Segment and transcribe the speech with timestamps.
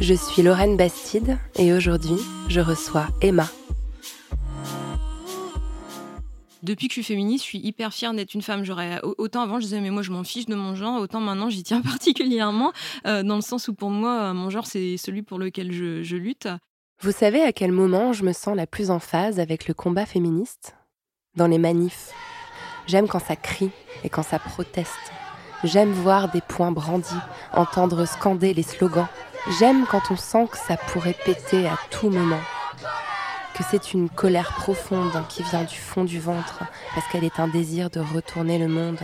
[0.00, 2.16] Je suis Lorraine Bastide et aujourd'hui,
[2.48, 3.48] je reçois Emma.
[6.62, 8.64] depuis que je suis féministe, je suis hyper fière d'être une femme.
[8.64, 11.50] J'aurais autant avant, je disais mais moi je m'en fiche de mon genre, autant maintenant
[11.50, 12.72] j'y tiens particulièrement
[13.06, 16.16] euh, dans le sens où pour moi mon genre c'est celui pour lequel je, je
[16.16, 16.48] lutte.
[17.00, 20.06] Vous savez à quel moment je me sens la plus en phase avec le combat
[20.06, 20.74] féministe?
[21.36, 22.12] Dans les manifs.
[22.86, 23.70] J'aime quand ça crie
[24.02, 25.12] et quand ça proteste.
[25.64, 27.08] J'aime voir des poings brandis,
[27.52, 29.08] entendre scander les slogans.
[29.46, 32.40] J'aime quand on sent que ça pourrait péter à tout moment.
[33.54, 36.64] Que c'est une colère profonde qui vient du fond du ventre
[36.94, 39.00] parce qu'elle est un désir de retourner le monde.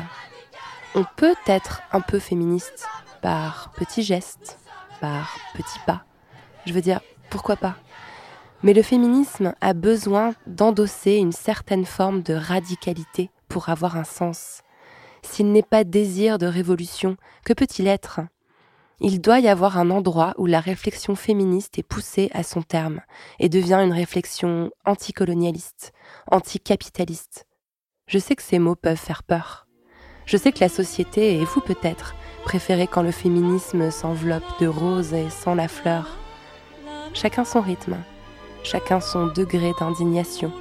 [0.94, 2.88] On peut être un peu féministe
[3.20, 4.58] par petits gestes,
[5.02, 6.04] par petits pas.
[6.64, 7.76] Je veux dire, pourquoi pas?
[8.62, 14.62] Mais le féminisme a besoin d'endosser une certaine forme de radicalité pour avoir un sens.
[15.22, 18.20] S'il n'est pas désir de révolution, que peut-il être?
[19.02, 23.00] Il doit y avoir un endroit où la réflexion féministe est poussée à son terme
[23.38, 25.92] et devient une réflexion anticolonialiste,
[26.30, 27.46] anticapitaliste.
[28.06, 29.66] Je sais que ces mots peuvent faire peur.
[30.26, 35.14] Je sais que la société, et vous peut-être, préférez quand le féminisme s'enveloppe de rose
[35.14, 36.18] et sans la fleur.
[37.14, 37.96] Chacun son rythme,
[38.62, 40.52] chacun son degré d'indignation.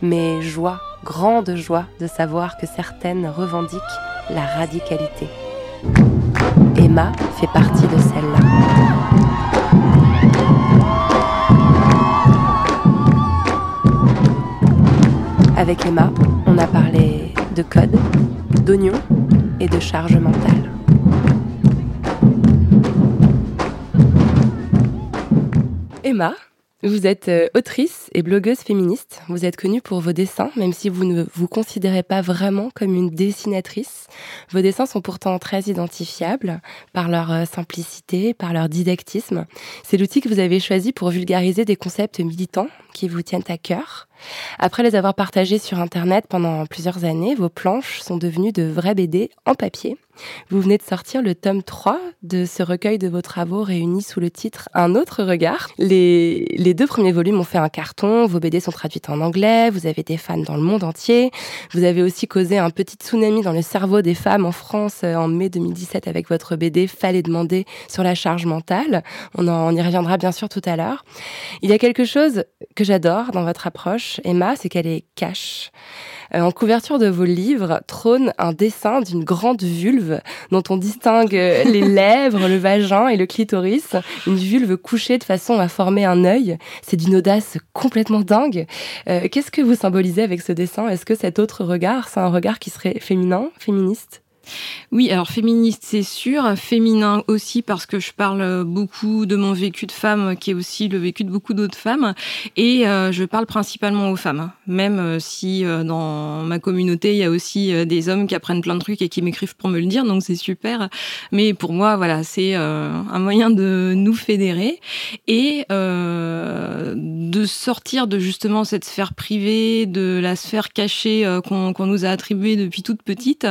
[0.00, 3.82] Mais joie, grande joie de savoir que certaines revendiquent
[4.30, 5.28] la radicalité.
[6.78, 8.38] Emma fait partie de celle-là.
[15.56, 16.10] Avec Emma,
[16.46, 17.96] on a parlé de code,
[18.64, 18.92] d'oignons
[19.58, 20.70] et de charge mentale.
[26.04, 26.32] Emma,
[26.84, 29.20] vous êtes euh, autrice et blogueuse féministe.
[29.28, 32.94] Vous êtes connue pour vos dessins, même si vous ne vous considérez pas vraiment comme
[32.94, 34.06] une dessinatrice.
[34.52, 36.60] Vos dessins sont pourtant très identifiables
[36.92, 39.46] par leur euh, simplicité, par leur didactisme.
[39.82, 43.58] C'est l'outil que vous avez choisi pour vulgariser des concepts militants qui vous tiennent à
[43.58, 44.06] cœur.
[44.60, 48.94] Après les avoir partagés sur Internet pendant plusieurs années, vos planches sont devenues de vrais
[48.94, 49.96] BD en papier.
[50.50, 54.20] Vous venez de sortir le tome 3 de ce recueil de vos travaux réunis sous
[54.20, 55.68] le titre Un autre regard.
[55.78, 59.86] Les, deux premiers volumes ont fait un carton, vos BD sont traduites en anglais, vous
[59.86, 61.30] avez des fans dans le monde entier.
[61.72, 65.14] Vous avez aussi causé un petit tsunami dans le cerveau des femmes en France euh,
[65.14, 69.02] en mai 2017 avec votre BD Fallait demander sur la charge mentale.
[69.36, 71.04] On, en, on y reviendra bien sûr tout à l'heure.
[71.62, 75.70] Il y a quelque chose que j'adore dans votre approche, Emma, c'est qu'elle est cash.
[76.34, 81.34] Euh, en couverture de vos livres trône un dessin d'une grande vulve dont on distingue
[81.34, 83.96] euh, les lèvres, le vagin et le clitoris.
[84.26, 86.58] Une vulve couchée de façon à former un œil.
[86.82, 88.66] C'est d'une audace complètement dingue.
[89.08, 90.88] Euh, Qu'est-ce que vous symbolisez avec ce dessin?
[90.88, 94.22] Est-ce que cet autre regard, c'est un regard qui serait féminin, féministe?
[94.92, 96.54] Oui, alors féministe, c'est sûr.
[96.56, 100.88] Féminin aussi, parce que je parle beaucoup de mon vécu de femme, qui est aussi
[100.88, 102.14] le vécu de beaucoup d'autres femmes.
[102.56, 104.50] Et euh, je parle principalement aux femmes.
[104.66, 108.34] Même euh, si euh, dans ma communauté, il y a aussi euh, des hommes qui
[108.34, 110.88] apprennent plein de trucs et qui m'écrivent pour me le dire, donc c'est super.
[111.32, 114.80] Mais pour moi, voilà, c'est euh, un moyen de nous fédérer
[115.26, 121.86] et euh, de sortir de justement cette sphère privée, de la sphère cachée euh, qu'on
[121.86, 123.46] nous a attribuée depuis toute petite.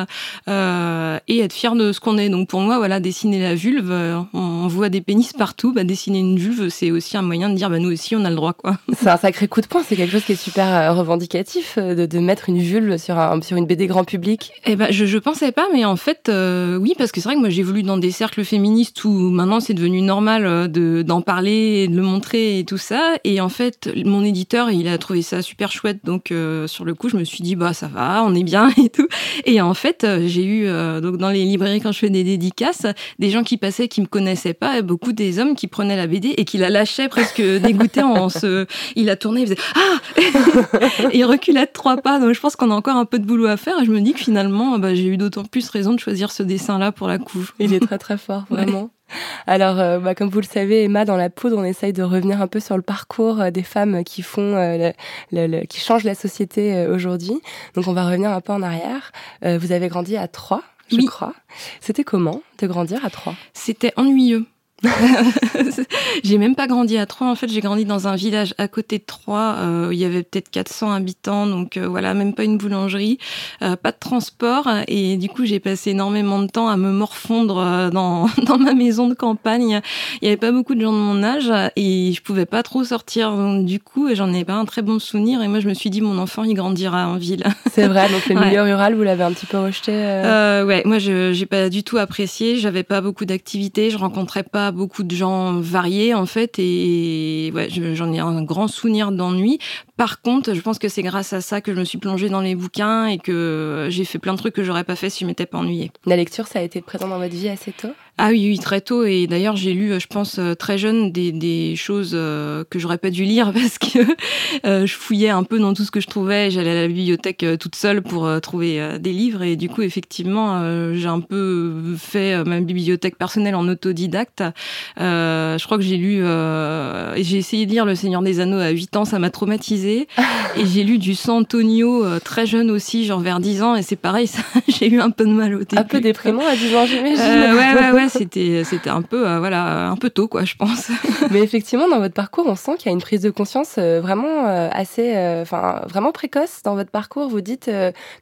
[0.48, 0.87] Euh,
[1.28, 2.30] et être fier de ce qu'on est.
[2.30, 5.74] Donc pour moi, voilà, dessiner la vulve, euh, on voit des pénis partout.
[5.74, 8.30] Bah, dessiner une vulve, c'est aussi un moyen de dire, bah, nous aussi, on a
[8.30, 8.78] le droit, quoi.
[8.98, 11.96] C'est un sacré coup de poing, c'est quelque chose qui est super euh, revendicatif euh,
[11.96, 14.52] de, de mettre une vulve sur, un, sur une BD grand public.
[14.66, 17.36] Eh ben, je, je pensais pas, mais en fait, euh, oui, parce que c'est vrai
[17.36, 21.02] que moi, j'ai voulu dans des cercles féministes où maintenant c'est devenu normal euh, de
[21.02, 23.16] d'en parler et de le montrer et tout ça.
[23.24, 26.00] Et en fait, mon éditeur, il a trouvé ça super chouette.
[26.04, 28.70] Donc, euh, sur le coup, je me suis dit, bah, ça va, on est bien
[28.84, 29.08] et tout.
[29.46, 32.24] Et en fait, euh, j'ai eu, euh, donc, dans les librairies, quand je fais des
[32.24, 32.86] dédicaces,
[33.20, 36.08] des gens qui passaient, qui me connaissaient pas, et beaucoup des hommes qui prenaient la
[36.08, 38.66] BD et qui la lâchaient presque dégoûtés en se.
[38.96, 40.22] Il a tourné, il faisait Ah
[41.12, 42.20] Et il reculait de trois pas.
[42.20, 43.82] Donc, je pense qu'on a encore un peu de boulot à faire.
[43.82, 46.44] Et je me dis que finalement, bah, j'ai eu d'autant plus raison de choisir ce
[46.44, 47.52] dessin-là pour la couve.
[47.60, 48.92] Il est très, très fort, vraiment.
[49.46, 52.42] Alors, euh, bah, comme vous le savez, Emma, dans la poudre, on essaye de revenir
[52.42, 54.92] un peu sur le parcours euh, des femmes qui font, euh,
[55.32, 57.42] le, le, qui changent la société aujourd'hui.
[57.76, 59.12] Donc, on va revenir un peu en arrière.
[59.44, 61.06] vous avez grandi à Troyes, je Oui.
[61.06, 61.34] crois.
[61.82, 63.36] C'était comment de grandir à Troyes?
[63.54, 64.46] C'était ennuyeux.
[66.24, 67.30] j'ai même pas grandi à Troyes.
[67.30, 69.56] En fait, j'ai grandi dans un village à côté de Troyes.
[69.58, 73.18] Euh, où il y avait peut-être 400 habitants, donc euh, voilà, même pas une boulangerie,
[73.62, 74.68] euh, pas de transport.
[74.88, 79.08] Et du coup, j'ai passé énormément de temps à me morfondre dans, dans ma maison
[79.08, 79.82] de campagne.
[80.22, 82.84] Il y avait pas beaucoup de gens de mon âge et je pouvais pas trop
[82.84, 83.32] sortir.
[83.36, 85.42] Donc, du coup, j'en ai pas un très bon souvenir.
[85.42, 87.44] Et moi, je me suis dit, mon enfant, il grandira en ville.
[87.72, 88.50] C'est vrai, donc le Ouais.
[88.50, 89.92] milieu rural, vous l'avez un petit peu rejeté.
[89.92, 92.58] ouais, moi je j'ai pas du tout apprécié.
[92.58, 97.52] J'avais pas beaucoup d'activités, je rencontrais pas beaucoup de gens variés en fait, et
[97.96, 99.60] j'en ai un grand souvenir d'ennui.
[99.98, 102.42] Par contre, je pense que c'est grâce à ça que je me suis plongée dans
[102.42, 105.26] les bouquins et que j'ai fait plein de trucs que j'aurais pas fait si je
[105.26, 105.92] m'étais pas ennuyée.
[106.06, 107.90] La lecture, ça a été présent dans votre vie assez tôt?
[108.20, 109.04] Ah oui, oui, très tôt.
[109.04, 112.80] Et d'ailleurs, j'ai lu, euh, je pense, euh, très jeune, des, des choses euh, que
[112.80, 114.00] j'aurais pas dû lire parce que
[114.64, 116.50] je fouillais un peu dans tout ce que je trouvais.
[116.50, 119.44] J'allais à la bibliothèque toute seule pour trouver des livres.
[119.44, 124.44] Et du coup, effectivement, j'ai un peu fait ma bibliothèque personnelle en autodidacte.
[124.98, 126.24] Je crois que j'ai lu...
[127.24, 129.87] j'ai essayé de lire Le Seigneur des Anneaux à 8 ans, ça m'a traumatisée.
[129.88, 133.76] Et j'ai lu du Santonio euh, très jeune aussi, genre vers 10 ans.
[133.76, 135.78] Et c'est pareil, ça, j'ai eu un peu de mal au début.
[135.78, 137.20] Un peu déprimant à 10 ans, j'imagine.
[137.20, 140.56] Euh, ouais, ouais, ouais, c'était, c'était un peu, euh, voilà, un peu tôt, quoi, je
[140.56, 140.90] pense.
[141.32, 144.02] Mais effectivement, dans votre parcours, on sent qu'il y a une prise de conscience euh,
[144.02, 147.30] vraiment euh, assez, enfin, vraiment précoce dans votre parcours.
[147.30, 147.70] Vous dites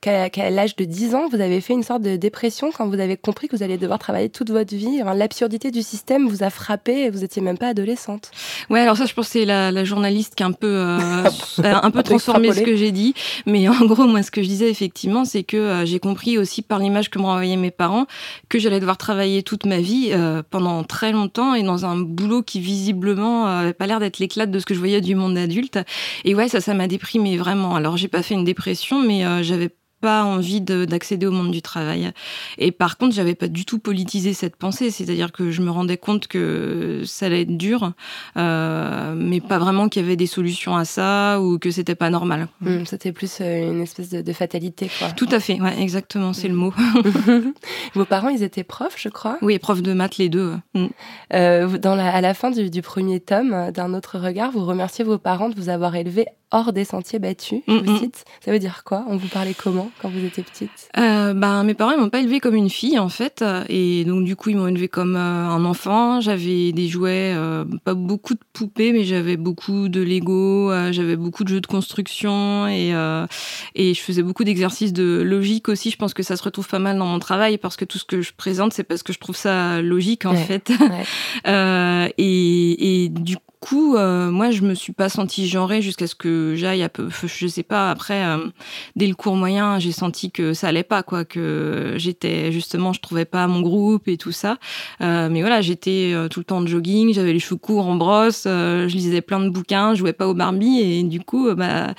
[0.02, 3.00] qu'à, qu'à l'âge de 10 ans, vous avez fait une sorte de dépression quand vous
[3.00, 5.00] avez compris que vous allez devoir travailler toute votre vie.
[5.02, 8.32] Enfin, l'absurdité du système vous a frappé et vous étiez même pas adolescente.
[8.70, 11.00] Ouais, alors ça, je pense que c'est la, la journaliste qui a un peu, euh,
[11.63, 13.13] un peu transformé ce que j'ai dit.
[13.46, 16.62] Mais en gros, moi, ce que je disais effectivement, c'est que euh, j'ai compris aussi
[16.62, 18.06] par l'image que me renvoyaient mes parents
[18.50, 22.42] que j'allais devoir travailler toute ma vie euh, pendant très longtemps et dans un boulot
[22.42, 25.38] qui visiblement euh, avait pas l'air d'être l'éclate de ce que je voyais du monde
[25.38, 25.80] adulte.
[26.24, 27.75] Et ouais, ça, ça m'a déprimé vraiment.
[27.75, 29.69] Alors, j'ai pas fait une dépression, mais euh, j'avais
[30.06, 32.12] pas envie de- d'accéder au monde du travail.
[32.60, 35.98] Et par contre, j'avais pas du tout politisé cette pensée, c'est-à-dire que je me rendais
[35.98, 37.94] compte que ça allait être dur,
[38.38, 42.12] euh, mais pas vraiment qu'il y avait des solutions à ça ou que c'était pas
[42.12, 42.48] normal.
[42.63, 45.10] Hum, C'était plus euh, une espèce de, de fatalité, quoi.
[45.12, 46.72] Tout à fait, ouais, exactement, c'est le mot.
[47.96, 49.38] Vos parents, ils étaient profs, je crois?
[49.42, 50.54] Oui, prof de maths les deux.
[50.75, 50.86] Mm.
[51.34, 55.04] Euh, dans la, à la fin du, du premier tome, d'un autre regard, vous remerciez
[55.04, 56.25] vos parents de vous avoir élevé
[56.56, 57.62] hors des sentiers battus.
[57.68, 58.24] Je vous cite.
[58.44, 59.04] Ça veut dire quoi?
[59.10, 60.69] On vous parlait comment quand vous étiez petite?
[60.98, 64.24] Euh, ben, mes parents ils m'ont pas élevée comme une fille en fait, et donc
[64.24, 66.22] du coup ils m'ont élevée comme euh, un enfant.
[66.22, 71.18] J'avais des jouets, euh, pas beaucoup de poupées, mais j'avais beaucoup de Lego, euh, j'avais
[71.18, 73.28] beaucoup de jeux de construction et euh,
[73.75, 75.92] et je faisais beaucoup d'exercices de logique aussi.
[75.92, 78.06] Je pense que ça se retrouve pas mal dans mon travail parce que tout ce
[78.06, 80.38] que je présente c'est parce que je trouve ça logique en Ouais.
[80.38, 80.69] fait.
[80.80, 81.04] Ouais.
[81.48, 83.42] Euh, et, et du coup,
[83.74, 87.10] euh, moi, je me suis pas sentie genrée jusqu'à ce que j'aille un peu.
[87.24, 87.90] Je sais pas.
[87.90, 88.48] Après, euh,
[88.96, 91.26] dès le cours moyen, j'ai senti que ça allait pas, quoi.
[91.26, 94.58] Que j'étais justement, je trouvais pas mon groupe et tout ça.
[95.02, 97.14] Euh, mais voilà, j'étais euh, tout le temps de jogging.
[97.14, 98.44] J'avais les cheveux courts en brosse.
[98.46, 99.94] euh, je lisais plein de bouquins.
[99.94, 101.94] Je jouais pas au Barbie et du coup, bah.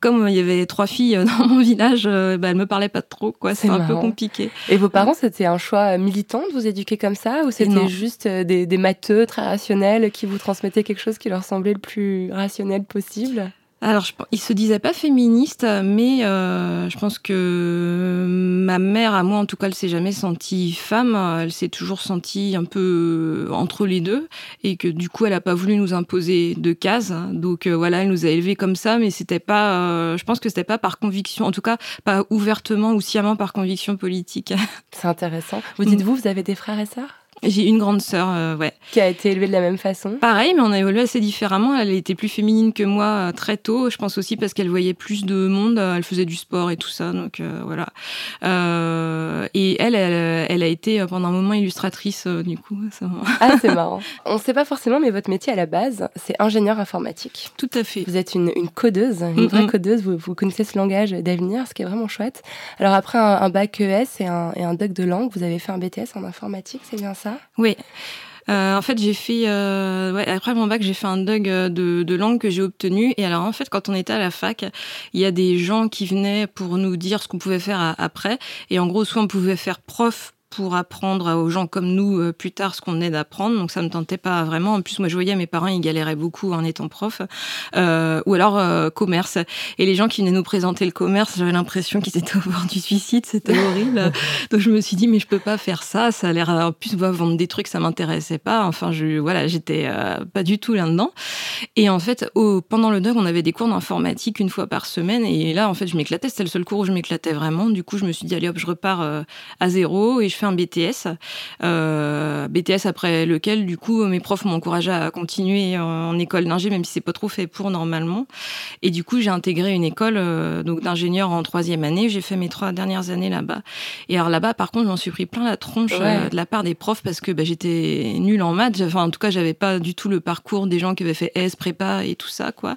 [0.00, 2.88] Comme il y avait trois filles euh, dans mon village, euh, bah, elles me parlaient
[2.88, 3.54] pas trop, quoi.
[3.54, 4.50] C'est un peu compliqué.
[4.68, 8.26] Et vos parents, c'était un choix militant de vous éduquer comme ça ou c'était juste
[8.26, 11.80] euh, des, des matheux très rationnels qui vous transmettaient quelque chose qui leur semblait le
[11.80, 13.52] plus rationnel possible?
[13.82, 19.22] Alors, je, ils se disaient pas féministes, mais euh, je pense que ma mère, à
[19.22, 21.16] moi en tout cas, elle s'est jamais sentie femme.
[21.40, 24.28] Elle s'est toujours sentie un peu entre les deux,
[24.62, 27.12] et que du coup, elle a pas voulu nous imposer de cases.
[27.32, 29.72] Donc euh, voilà, elle nous a élevés comme ça, mais c'était pas.
[29.72, 33.36] euh, je pense que c'était pas par conviction, en tout cas pas ouvertement ou sciemment
[33.36, 34.52] par conviction politique.
[34.92, 35.62] C'est intéressant.
[35.78, 37.19] Vous dites-vous, vous avez des frères et sœurs?
[37.42, 38.72] J'ai une grande sœur, euh, ouais.
[38.92, 41.76] qui a été élevée de la même façon Pareil, mais on a évolué assez différemment.
[41.76, 43.90] Elle était plus féminine que moi euh, très tôt.
[43.90, 45.78] Je pense aussi parce qu'elle voyait plus de monde.
[45.78, 47.12] Euh, Elle faisait du sport et tout ça.
[47.12, 47.86] Donc euh, voilà.
[49.54, 52.78] Et elle, elle, elle a été pendant un moment illustratrice du coup.
[52.92, 53.06] Ça...
[53.40, 54.00] Ah, c'est marrant.
[54.24, 57.50] On ne sait pas forcément, mais votre métier à la base, c'est ingénieur informatique.
[57.56, 58.04] Tout à fait.
[58.06, 59.70] Vous êtes une, une codeuse, une Mm, vraie mm.
[59.70, 60.02] codeuse.
[60.02, 62.42] Vous, vous connaissez ce langage d'avenir, ce qui est vraiment chouette.
[62.78, 65.58] Alors après un, un bac ES et un, et un doc de langue, vous avez
[65.58, 67.29] fait un BTS en informatique, c'est bien ça?
[67.58, 67.76] Oui.
[68.48, 72.02] Euh, en fait, j'ai fait euh, ouais, après mon bac, j'ai fait un DUG de,
[72.02, 73.14] de langue que j'ai obtenu.
[73.16, 74.64] Et alors, en fait, quand on était à la fac,
[75.12, 78.38] il y a des gens qui venaient pour nous dire ce qu'on pouvait faire après.
[78.70, 82.32] Et en gros, soit on pouvait faire prof pour apprendre aux gens comme nous euh,
[82.32, 83.56] plus tard ce qu'on venait d'apprendre.
[83.56, 84.74] Donc ça me tentait pas vraiment.
[84.74, 87.22] En plus, moi, je voyais mes parents, ils galéraient beaucoup en étant prof.
[87.76, 89.38] Euh, ou alors euh, commerce.
[89.78, 92.64] Et les gens qui venaient nous présenter le commerce, j'avais l'impression qu'ils étaient au bord
[92.68, 93.26] du suicide.
[93.26, 94.12] C'était horrible.
[94.50, 96.10] Donc je me suis dit, mais je peux pas faire ça.
[96.10, 98.66] Ça a l'air, en plus, moi, vendre des trucs, ça m'intéressait pas.
[98.66, 101.12] Enfin, je, voilà, j'étais euh, pas du tout là-dedans.
[101.76, 104.86] Et en fait, au, pendant le DOG, on avait des cours d'informatique une fois par
[104.86, 105.24] semaine.
[105.24, 106.28] Et là, en fait, je m'éclatais.
[106.28, 107.70] C'était le seul cours où je m'éclatais vraiment.
[107.70, 109.24] Du coup, je me suis dit, allez hop, je repars
[109.60, 111.08] à zéro et je un BTS.
[111.62, 116.44] Euh, BTS après lequel, du coup, mes profs m'ont encouragé à continuer en, en école
[116.44, 118.26] d'ingé, même si c'est pas trop fait pour normalement.
[118.82, 122.08] Et du coup, j'ai intégré une école euh, donc d'ingénieur en troisième année.
[122.08, 123.62] J'ai fait mes trois dernières années là-bas.
[124.08, 126.18] Et alors là-bas, par contre, j'en suis pris plein la tronche Ouais.
[126.26, 128.80] euh, de la part des profs parce que bah, j'étais nulle en maths.
[128.80, 131.32] Enfin, en tout cas, j'avais pas du tout le parcours des gens qui avaient fait
[131.34, 132.76] S, prépa et tout ça, quoi.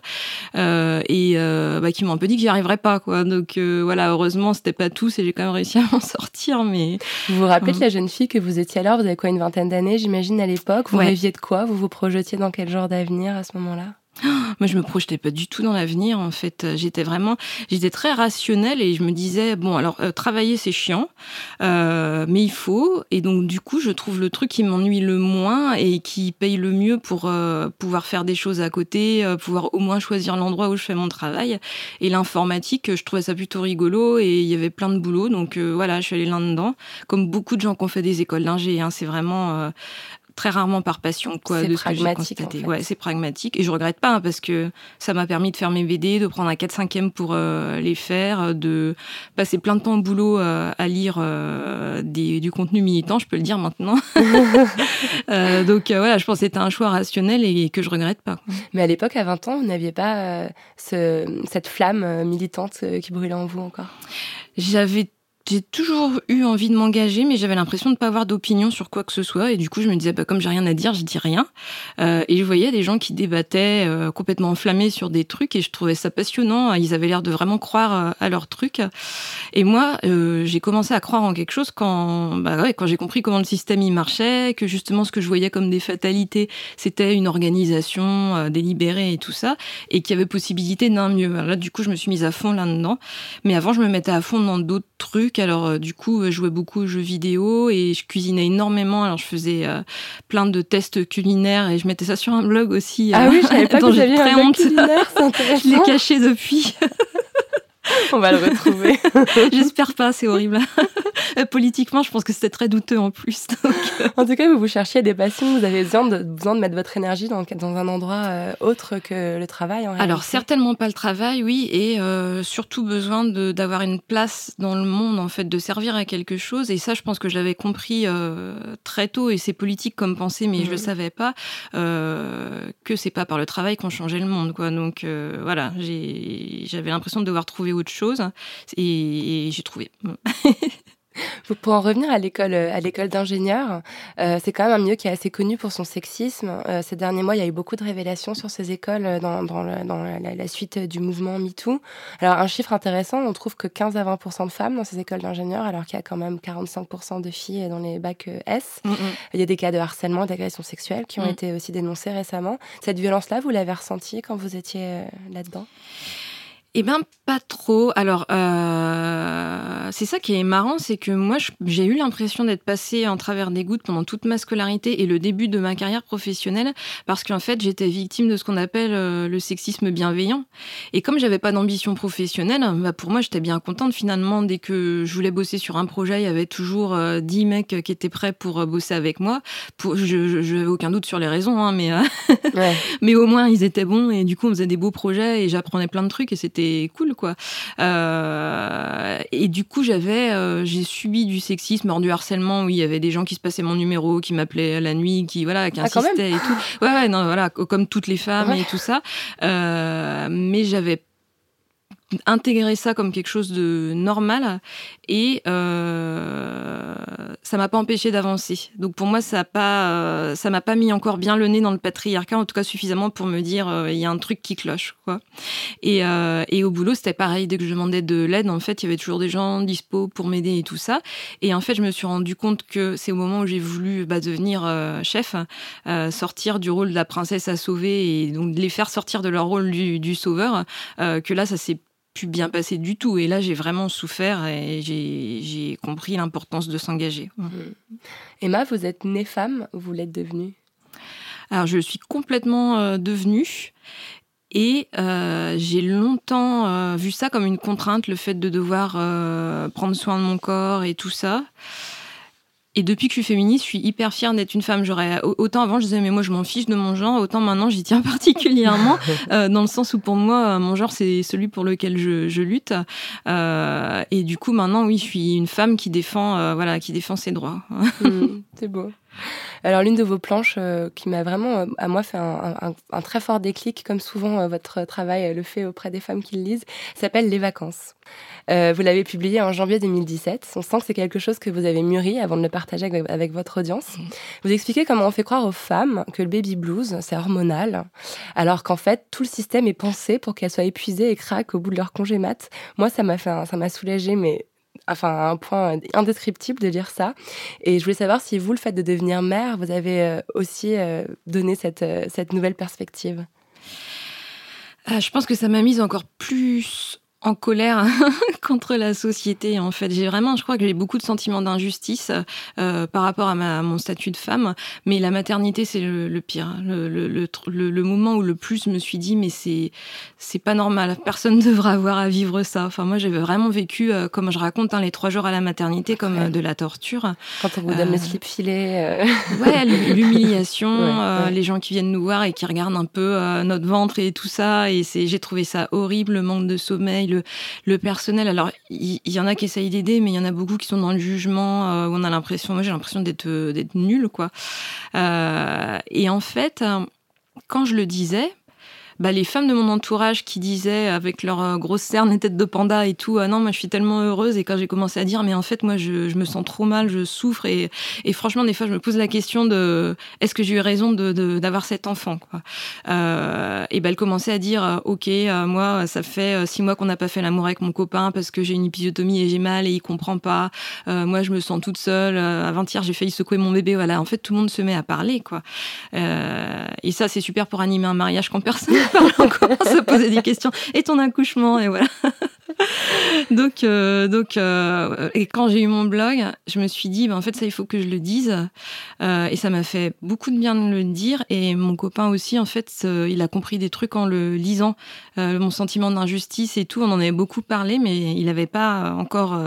[0.56, 1.36] Et
[1.82, 3.24] bah, qui m'ont un peu dit que j'y arriverais pas, quoi.
[3.24, 6.64] Donc voilà, heureusement, c'était pas tous et j'ai quand même réussi à m'en sortir.
[6.64, 6.98] Mais
[7.30, 7.84] Vous vous rappelez de Mhm.
[7.84, 10.46] la jeune fille que vous étiez alors Vous avez quoi, une vingtaine d'années, j'imagine, à
[10.48, 10.90] l'époque?
[10.90, 11.06] Vous Ouais.
[11.06, 11.66] rêviez de quoi?
[11.66, 13.96] Vous vous projetiez dans quel genre d'avenir à ce moment-là?
[14.24, 16.20] Moi, je me projetais pas du tout dans l'avenir.
[16.20, 17.38] En fait, j'étais vraiment,
[17.70, 21.10] j'étais très rationnelle et je me disais bon, alors euh, travailler c'est chiant,
[21.62, 23.04] euh, mais il faut.
[23.12, 26.58] Et donc du coup, je trouve le truc qui m'ennuie le moins et qui paye
[26.58, 30.36] le mieux pour euh, pouvoir faire des choses à côté, euh, pouvoir au moins choisir
[30.36, 31.60] l'endroit où je fais mon travail.
[32.00, 35.30] Et l'informatique, je trouvais ça plutôt rigolo et il y avait plein de boulot.
[35.30, 36.76] Donc euh, voilà, je suis allée là-dedans.
[37.08, 39.70] Comme beaucoup de gens qui ont fait des écoles d'ingé, hein, c'est vraiment euh,
[40.36, 42.60] très rarement par passion quoi C'est de ce que j'ai en constaté.
[42.60, 42.66] fait.
[42.66, 45.72] Ouais, c'est pragmatique et je regrette pas hein, parce que ça m'a permis de faire
[45.72, 48.96] mes BD, de prendre un 4 5 pour euh, les faire, euh, de
[49.36, 53.28] passer plein de temps au boulot euh, à lire euh, des, du contenu militant, je
[53.28, 53.96] peux le dire maintenant.
[55.68, 58.38] Donc voilà, je pense que c'était un choix rationnel et que je regrette pas.
[58.74, 60.48] Mais à l'époque, à 20 ans, vous n'aviez pas
[60.78, 63.88] ce- cette flamme militante qui brûlait en vous encore?
[64.58, 65.10] J'avais
[65.50, 68.90] j'ai toujours eu envie de m'engager, mais j'avais l'impression de ne pas avoir d'opinion sur
[68.90, 69.52] quoi que ce soit.
[69.52, 71.48] Et du coup, je me disais, bah, comme j'ai rien à dire, je dis rien.
[72.00, 75.62] Euh, et je voyais des gens qui débattaient euh, complètement enflammés sur des trucs, et
[75.62, 76.74] je trouvais ça passionnant.
[76.74, 78.82] Ils avaient l'air de vraiment croire euh, à leur truc.
[79.52, 82.98] Et moi, euh, j'ai commencé à croire en quelque chose quand, bah ouais, quand j'ai
[82.98, 86.50] compris comment le système y marchait, que justement ce que je voyais comme des fatalités,
[86.78, 89.58] c'était une organisation euh, délibérée et tout ça,
[89.90, 91.34] et qu'il y avait possibilité d'un mieux.
[91.34, 92.98] Alors là, du coup, je me suis mise à fond là-dedans.
[93.44, 95.33] Mais avant, je me mettais à fond dans d'autres trucs.
[95.40, 99.04] Alors, euh, du coup, je jouais beaucoup aux jeux vidéo et je cuisinais énormément.
[99.04, 99.82] Alors, je faisais euh,
[100.28, 103.12] plein de tests culinaires et je mettais ça sur un blog aussi.
[103.14, 104.56] Ah euh, oui, je savais pas que très un blog honte.
[104.56, 106.76] culinaire, c'est Je l'ai caché depuis.
[108.14, 109.00] On va le retrouver.
[109.52, 110.60] J'espère pas, c'est horrible.
[111.40, 113.48] Euh, Politiquement, je pense que c'était très douteux en plus.
[113.64, 113.74] Donc,
[114.18, 116.76] En tout cas, vous vous cherchiez des passions, vous avez besoin de, besoin de mettre
[116.76, 119.88] votre énergie dans, dans un endroit euh, autre que le travail.
[119.88, 124.76] En Alors certainement pas le travail, oui, et euh, surtout besoin d'avoir une place dans
[124.76, 126.70] le monde, en fait, de servir à quelque chose.
[126.70, 130.16] Et ça, je pense que je l'avais compris euh, très tôt, et c'est politique comme
[130.16, 130.72] pensée, mais je Mhm.
[130.72, 131.34] le savais pas
[131.74, 134.70] euh, que c'est pas par le travail qu'on changeait le monde, quoi.
[134.70, 138.22] Donc euh, voilà, j'avais l'impression de devoir trouver autre chose,
[138.78, 139.92] et, et j'ai trouvé.
[141.62, 143.84] Pour en revenir à l'école, euh, à l'école d'ingénieur,
[144.20, 146.50] euh, c'est quand même un milieu qui est assez connu pour son sexisme.
[146.68, 149.44] Euh, ces derniers mois, il y a eu beaucoup de révélations sur ces écoles dans,
[149.44, 151.80] dans, le- dans la, la suite du mouvement MeToo.
[152.20, 155.22] Alors, un chiffre intéressant, on trouve que 15 à 20 de femmes dans ces écoles
[155.22, 158.82] d'ingénieurs, alors qu'il y a quand même 45% de filles dans les bacs S.
[159.36, 161.30] Il y a des cas de harcèlement, d'agression sexuelle qui ont Mm.
[161.30, 162.58] été aussi dénoncés récemment.
[162.82, 165.02] Cette violence-là, vous l'avez ressentie quand vous étiez
[165.32, 165.68] là-dedans?
[166.76, 167.92] Eh ben pas trop.
[167.96, 173.08] Alors euh, c'est ça qui est marrant, c'est que moi j'ai eu l'impression d'être passée
[173.08, 176.74] en travers des gouttes pendant toute ma scolarité et le début de ma carrière professionnelle
[177.06, 180.46] parce qu'en fait j'étais victime de ce qu'on appelle euh, le sexisme bienveillant.
[180.94, 185.04] Et comme j'avais pas d'ambition professionnelle, bah pour moi j'étais bien contente finalement dès que
[185.06, 188.10] je voulais bosser sur un projet, il y avait toujours euh, 10 mecs qui étaient
[188.10, 189.42] prêts pour euh, bosser avec moi.
[189.78, 192.02] Pour, je, n'avais aucun doute sur les raisons, hein, mais euh,
[192.56, 192.74] Ouais.
[193.02, 195.50] mais au moins ils étaient bons et du coup on faisait des beaux projets et
[195.50, 196.63] j'apprenais plein de trucs et c'était
[196.96, 197.36] cool quoi.
[197.80, 202.76] Euh, et du coup j'avais euh, j'ai subi du sexisme, alors du harcèlement où il
[202.76, 205.72] y avait des gens qui se passaient mon numéro, qui m'appelaient la nuit, qui voilà,
[205.72, 206.86] qui Ah, insistaient et tout.
[206.86, 208.62] Ouais ouais non voilà co- comme toutes les femmes Ouais.
[208.62, 209.02] et tout ça.
[209.42, 211.04] Euh, mais j'avais
[212.26, 214.60] intégré ça comme quelque chose de normal
[215.08, 216.96] et euh,
[217.44, 218.72] ça m'a pas empêché d'avancer.
[218.78, 221.62] Donc pour moi, ça a pas, euh, ça m'a pas mis encore bien le nez
[221.62, 224.18] dans le patriarcat, en tout cas suffisamment pour me dire euh, il y a un
[224.18, 225.20] truc qui cloche, quoi.
[225.82, 227.48] Et, euh, et au boulot, c'était pareil.
[227.48, 230.08] Dès que je demandais de l'aide, en fait, il y avait toujours des gens dispo
[230.08, 231.02] pour m'aider et tout ça.
[231.42, 234.06] Et en fait, je me suis rendu compte que c'est au moment où j'ai voulu
[234.06, 234.64] bah, devenir
[235.04, 235.36] chef,
[236.12, 239.46] sortir du rôle de la princesse à sauver et donc les faire sortir de leur
[239.46, 240.66] rôle du, du sauveur,
[240.98, 241.80] que là, ça s'est
[242.28, 243.18] bien passer du tout.
[243.18, 247.32] Et là, j'ai vraiment souffert et j'ai compris l'importance de s'engager.
[247.38, 247.48] Mmh.
[248.42, 250.54] Emma, vous êtes née femme, vous l'êtes devenue?
[251.50, 253.74] Alors, je suis complètement euh, devenue.
[254.56, 258.92] Et euh, j'ai longtemps euh, vu ça comme une contrainte, le fait de devoir
[259.72, 261.44] prendre soin de mon corps et tout ça.
[262.76, 264.84] Et depuis que je suis féministe, je suis hyper fière d'être une femme.
[264.84, 267.70] J'aurais autant avant je disais mais moi je m'en fiche de mon genre, autant maintenant
[267.70, 268.98] j'y tiens particulièrement
[269.32, 272.42] euh, dans le sens où pour moi mon genre c'est celui pour lequel je, je
[272.42, 272.74] lutte.
[273.28, 276.92] Euh, et du coup maintenant oui je suis une femme qui défend euh, voilà qui
[276.94, 277.62] défend ses droits.
[278.04, 278.92] Mmh, c'est beau.
[279.64, 283.20] Alors l'une de vos planches euh, qui m'a vraiment, euh, à moi, fait un, très
[283.20, 286.66] fort déclic, comme souvent euh, votre travail le fait auprès des femmes qui le lisent,
[286.96, 287.96] s'appelle Les vacances.
[288.50, 290.52] vous l'avez publié en janvier 2017.
[290.56, 293.32] On sent que c'est quelque chose que vous avez mûri avant de le partager avec,
[293.32, 293.98] votre audience.
[294.44, 297.86] Vous expliquez comment on fait croire aux femmes que le baby blues, c'est hormonal,
[298.36, 301.60] alors qu'en fait, tout le système est pensé pour qu'elles soient épuisées et craquent au
[301.60, 302.50] bout de leur congé mat.
[302.78, 304.46] Moi, ça m'a fait, ça m'a soulagé, mais
[304.88, 307.14] enfin un point indescriptible de lire ça.
[307.62, 310.76] Et je voulais savoir si vous, le fait de devenir mère, vous avez euh, aussi
[310.76, 313.26] euh, donné cette, euh, cette nouvelle perspective.
[314.86, 317.86] Ah, je pense que ça m'a mise encore plus en colère
[318.42, 319.60] contre la société.
[319.60, 322.12] En fait, j'ai vraiment, je crois que j'ai beaucoup de sentiments d'injustice
[322.60, 324.54] euh, par rapport à, ma, mon statut de femme.
[324.86, 326.56] Mais la maternité, c'est le, pire.
[326.64, 329.72] Le, le, le, moment où le plus me suis dit, mais c'est
[330.18, 330.98] c'est pas normal.
[331.04, 332.66] Personne ne devrait avoir à vivre ça.
[332.66, 335.42] Enfin, moi, j'avais vraiment vécu, euh, comme je raconte, hein, les trois jours à la
[335.42, 337.14] maternité, comme euh, de la torture.
[337.42, 339.06] Quand on vous donne le slip filé.
[339.40, 344.00] Ouais, l'humiliation, les gens qui viennent nous voir et qui regardent un peu notre ventre
[344.00, 344.70] et tout ça.
[344.72, 347.13] Et c'est, j'ai trouvé ça horrible, le manque de sommeil
[347.66, 348.28] le, personnel.
[348.28, 350.68] Alors, il y, en a qui essayent d'aider, mais il y en a beaucoup qui
[350.68, 354.10] sont dans le jugement, euh, où on a l'impression, moi j'ai l'impression d'être d'être nul,
[354.10, 354.30] quoi.
[354.96, 356.64] Euh, et en fait,
[357.48, 358.34] quand je le disais,
[359.00, 362.38] bah, les femmes de mon entourage qui disaient avec leur euh, grosse cerne et tête
[362.38, 364.38] de panda et tout, ah non, moi je suis tellement heureuse.
[364.38, 366.66] Et quand j'ai commencé à dire, mais en fait, moi je, je, me sens trop
[366.66, 367.46] mal, je souffre.
[367.46, 367.70] Et,
[368.06, 370.92] et franchement, des fois, je me pose la question de est-ce que j'ai eu raison
[370.92, 372.42] d'avoir de, d'avoir cet enfant quoi.
[372.90, 376.76] Euh, Et ben, elle commençait à dire, euh, ok, euh, moi, ça fait six mois
[376.76, 379.40] qu'on n'a pas fait l'amour avec mon copain parce que j'ai une épisiotomie et j'ai
[379.40, 380.50] mal et il comprend pas.
[380.88, 382.18] Euh, moi, je me sens toute seule.
[382.18, 383.76] Avant-hier, j'ai failli secouer mon bébé.
[383.76, 385.42] Voilà, en fait, tout le monde se met à parler, quoi.
[385.94, 388.76] et ça, c'est super pour animer un mariage quand personne
[389.20, 390.52] on commence à poser des questions.
[390.74, 391.88] Et ton accouchement Et voilà.
[393.32, 397.16] donc, euh, donc euh, et quand j'ai eu mon blog, je me suis dit, ben,
[397.16, 398.36] en fait, ça, il faut que je le dise.
[399.02, 401.24] Euh, et ça m'a fait beaucoup de bien de le dire.
[401.30, 404.76] Et mon copain aussi, en fait, il a compris des trucs en le lisant.
[405.18, 409.40] mon sentiment d'injustice et tout, on en avait beaucoup parlé, mais il n'avait pas encore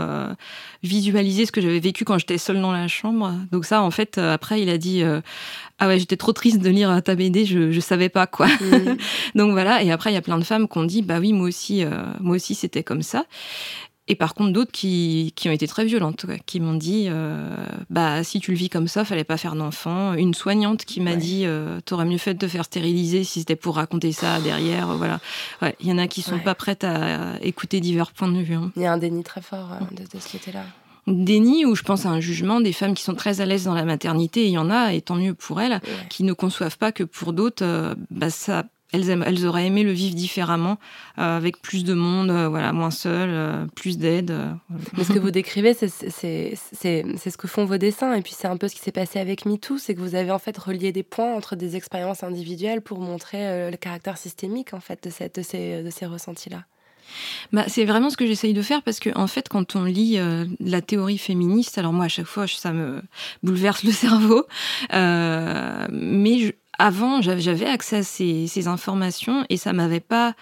[0.83, 3.33] visualisé ce que j'avais vécu quand j'étais seule dans la chambre.
[3.51, 5.03] Donc ça, en fait, après, il a dit,
[5.79, 8.47] ah ouais, j'étais trop triste de lire ta BD, je, je savais pas quoi.
[8.47, 8.97] Mmh.
[9.35, 9.83] donc voilà.
[9.83, 11.83] Et après, il y a plein de femmes qui ont dit, bah oui, moi aussi,
[12.19, 13.25] moi aussi, c'était comme ça.
[14.07, 17.55] Et par contre, d'autres qui, qui, ont été très violentes, qui m'ont dit euh,
[17.89, 20.13] bah si tu le vis comme ça, fallait pas faire d'enfant.
[20.13, 23.57] Une soignante qui m'a dit euh, t'aurais mieux fait de te faire stériliser si c'était
[23.57, 24.87] pour raconter ça derrière.
[24.95, 25.19] Voilà.
[25.81, 28.55] Il y en a qui sont pas prêtes à écouter divers points de vue.
[28.55, 28.71] Hein.
[28.77, 30.63] Il y a un déni très fort euh, de, ce côté-là
[31.09, 33.73] déni ou je pense à un jugement des femmes qui sont très à l'aise dans
[33.73, 36.91] la maternité, il y en a, et tant mieux pour elles, qui ne conçoivent pas
[36.91, 40.77] que pour d'autres, bah, ça elles, auraient aimé le vivre différemment,
[41.17, 44.33] euh, avec plus de monde, euh, voilà, moins seul, euh, plus d'aide.
[44.95, 48.13] Mais ce que vous décrivez, c'est ce que font vos dessins.
[48.13, 50.31] Et puis c'est un peu ce qui s'est passé avec MeToo, c'est que vous avez
[50.31, 54.79] en fait relié des points entre des expériences individuelles pour montrer le caractère systémique en
[54.79, 56.63] fait de, cette, de ces, de ces ressentis-là.
[57.53, 60.19] Bah, c'est vraiment ce que j'essaye de faire parce que en fait quand on lit
[60.59, 63.01] la théorie féministe alors moi à chaque fois ça me
[63.43, 64.45] bouleverse le cerveau
[64.91, 70.35] mais je, avant, j'avais accès à ces, informations et ça m'avait pas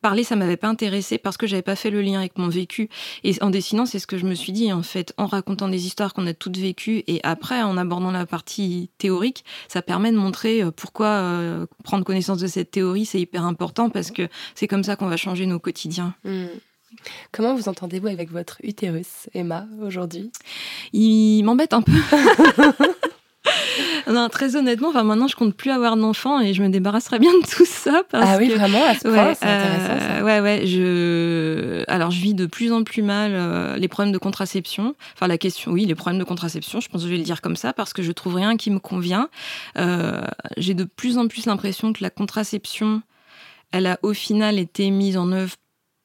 [0.00, 2.88] parlé, ça m'avait pas intéressé parce que j'avais pas fait le lien avec mon vécu.
[3.22, 5.86] Et en dessinant, c'est ce que je me suis dit en fait, en racontant des
[5.86, 10.16] histoires qu'on a toutes vécues et après en abordant la partie théorique, ça permet de
[10.16, 14.66] montrer euh, pourquoi euh, prendre connaissance de cette théorie c'est hyper important parce que c'est
[14.66, 16.14] comme ça qu'on va changer nos quotidiens.
[16.24, 16.46] Mmh.
[17.30, 20.30] Comment vous entendez-vous avec votre utérus, Emma, aujourd'hui?
[20.92, 21.92] Il m'embête un peu.
[24.08, 27.32] non, très honnêtement, enfin maintenant je compte plus avoir d'enfants et je me débarrasserai bien
[27.32, 28.02] de tout ça.
[28.08, 29.92] Parce ah oui, que, vraiment, à ce ouais, c'est intéressant.
[29.92, 30.24] euh, ça.
[30.24, 30.66] ouais, ouais.
[30.66, 34.94] Je, alors je vis de plus en plus mal euh, les problèmes de contraception.
[35.14, 36.80] Enfin la question, oui, les problèmes de contraception.
[36.80, 38.70] Je pense que je vais le dire comme ça parce que je trouve rien qui
[38.70, 39.28] me convient.
[39.78, 40.22] Euh,
[40.56, 43.02] J'ai de plus en plus l'impression que la contraception,
[43.72, 45.54] elle a au final été mise en œuvre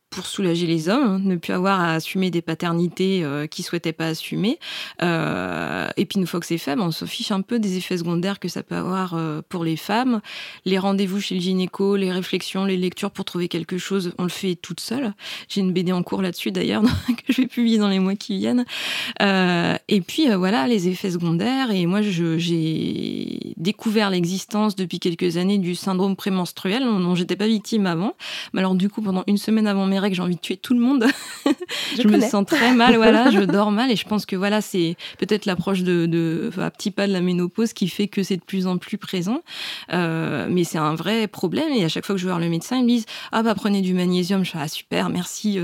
[0.09, 3.93] pour soulager les hommes, hein, ne plus avoir à assumer des paternités euh, qu'ils souhaitaient
[3.93, 4.57] pas assumer.
[5.01, 7.77] Euh, et puis une fois que c'est fait, ben, on se fiche un peu des
[7.77, 10.21] effets secondaires que ça peut avoir euh, pour les femmes.
[10.65, 14.29] Les rendez-vous chez le gynéco, les réflexions, les lectures pour trouver quelque chose, on le
[14.29, 15.13] fait toute seule.
[15.49, 16.83] J'ai une BD en cours là-dessus d'ailleurs
[17.37, 18.65] je vais publier dans les mois qui viennent.
[19.21, 21.71] Euh, et puis euh, voilà les effets secondaires.
[21.71, 27.85] Et moi, j'ai découvert l'existence depuis quelques années du syndrome prémenstruel dont j'étais pas victime
[27.85, 28.13] avant.
[28.53, 30.73] Mais alors du coup, pendant une semaine avant mes règles, j'ai envie de tuer tout
[30.73, 31.05] le monde.
[31.95, 34.61] Je je me sens très mal, voilà, je dors mal et je pense que voilà,
[34.61, 38.37] c'est peut-être l'approche de, de à petit pas de la ménopause qui fait que c'est
[38.37, 39.41] de plus en plus présent.
[39.93, 42.49] Euh, mais c'est un vrai problème et à chaque fois que je vais voir le
[42.49, 44.43] médecin, ils me disent ah bah prenez du magnésium.
[44.43, 45.59] Je fais ah super, merci,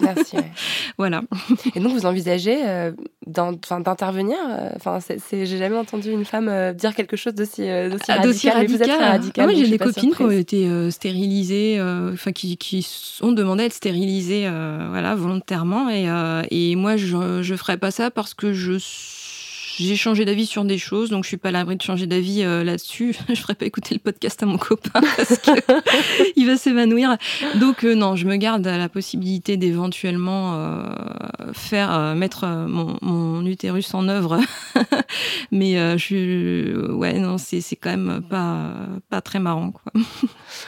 [0.00, 0.36] Merci.
[0.36, 0.52] ouais.
[0.98, 1.17] voilà.
[1.74, 2.92] Et donc, vous envisagez euh,
[3.26, 4.98] d'intervenir euh, Enfin,
[5.32, 8.66] j'ai jamais entendu une femme euh, dire quelque chose d'aussi Ah, radical.
[8.66, 9.32] vous êtes radical.
[9.38, 11.80] Ah, moi, j'ai des suis copines qui ont été stérilisées,
[12.12, 12.86] enfin qui, qui
[13.22, 15.88] ont demandé à être stérilisées, voilà, volontairement.
[15.90, 16.08] Et,
[16.50, 18.78] et moi, je je ferais pas ça parce que je
[19.84, 22.42] j'ai changé d'avis sur des choses, donc je suis pas à l'abri de changer d'avis
[22.42, 23.16] euh, là-dessus.
[23.28, 25.50] Je ferais pas écouter le podcast à mon copain parce que
[26.36, 27.16] il va s'évanouir.
[27.56, 34.08] Donc euh, non, je me garde la possibilité d'éventuellement euh, faire mettre mon, utérus en
[34.08, 34.40] œuvre,
[35.52, 38.72] mais je ouais non c'est quand même pas
[39.08, 39.92] pas très marrant quoi.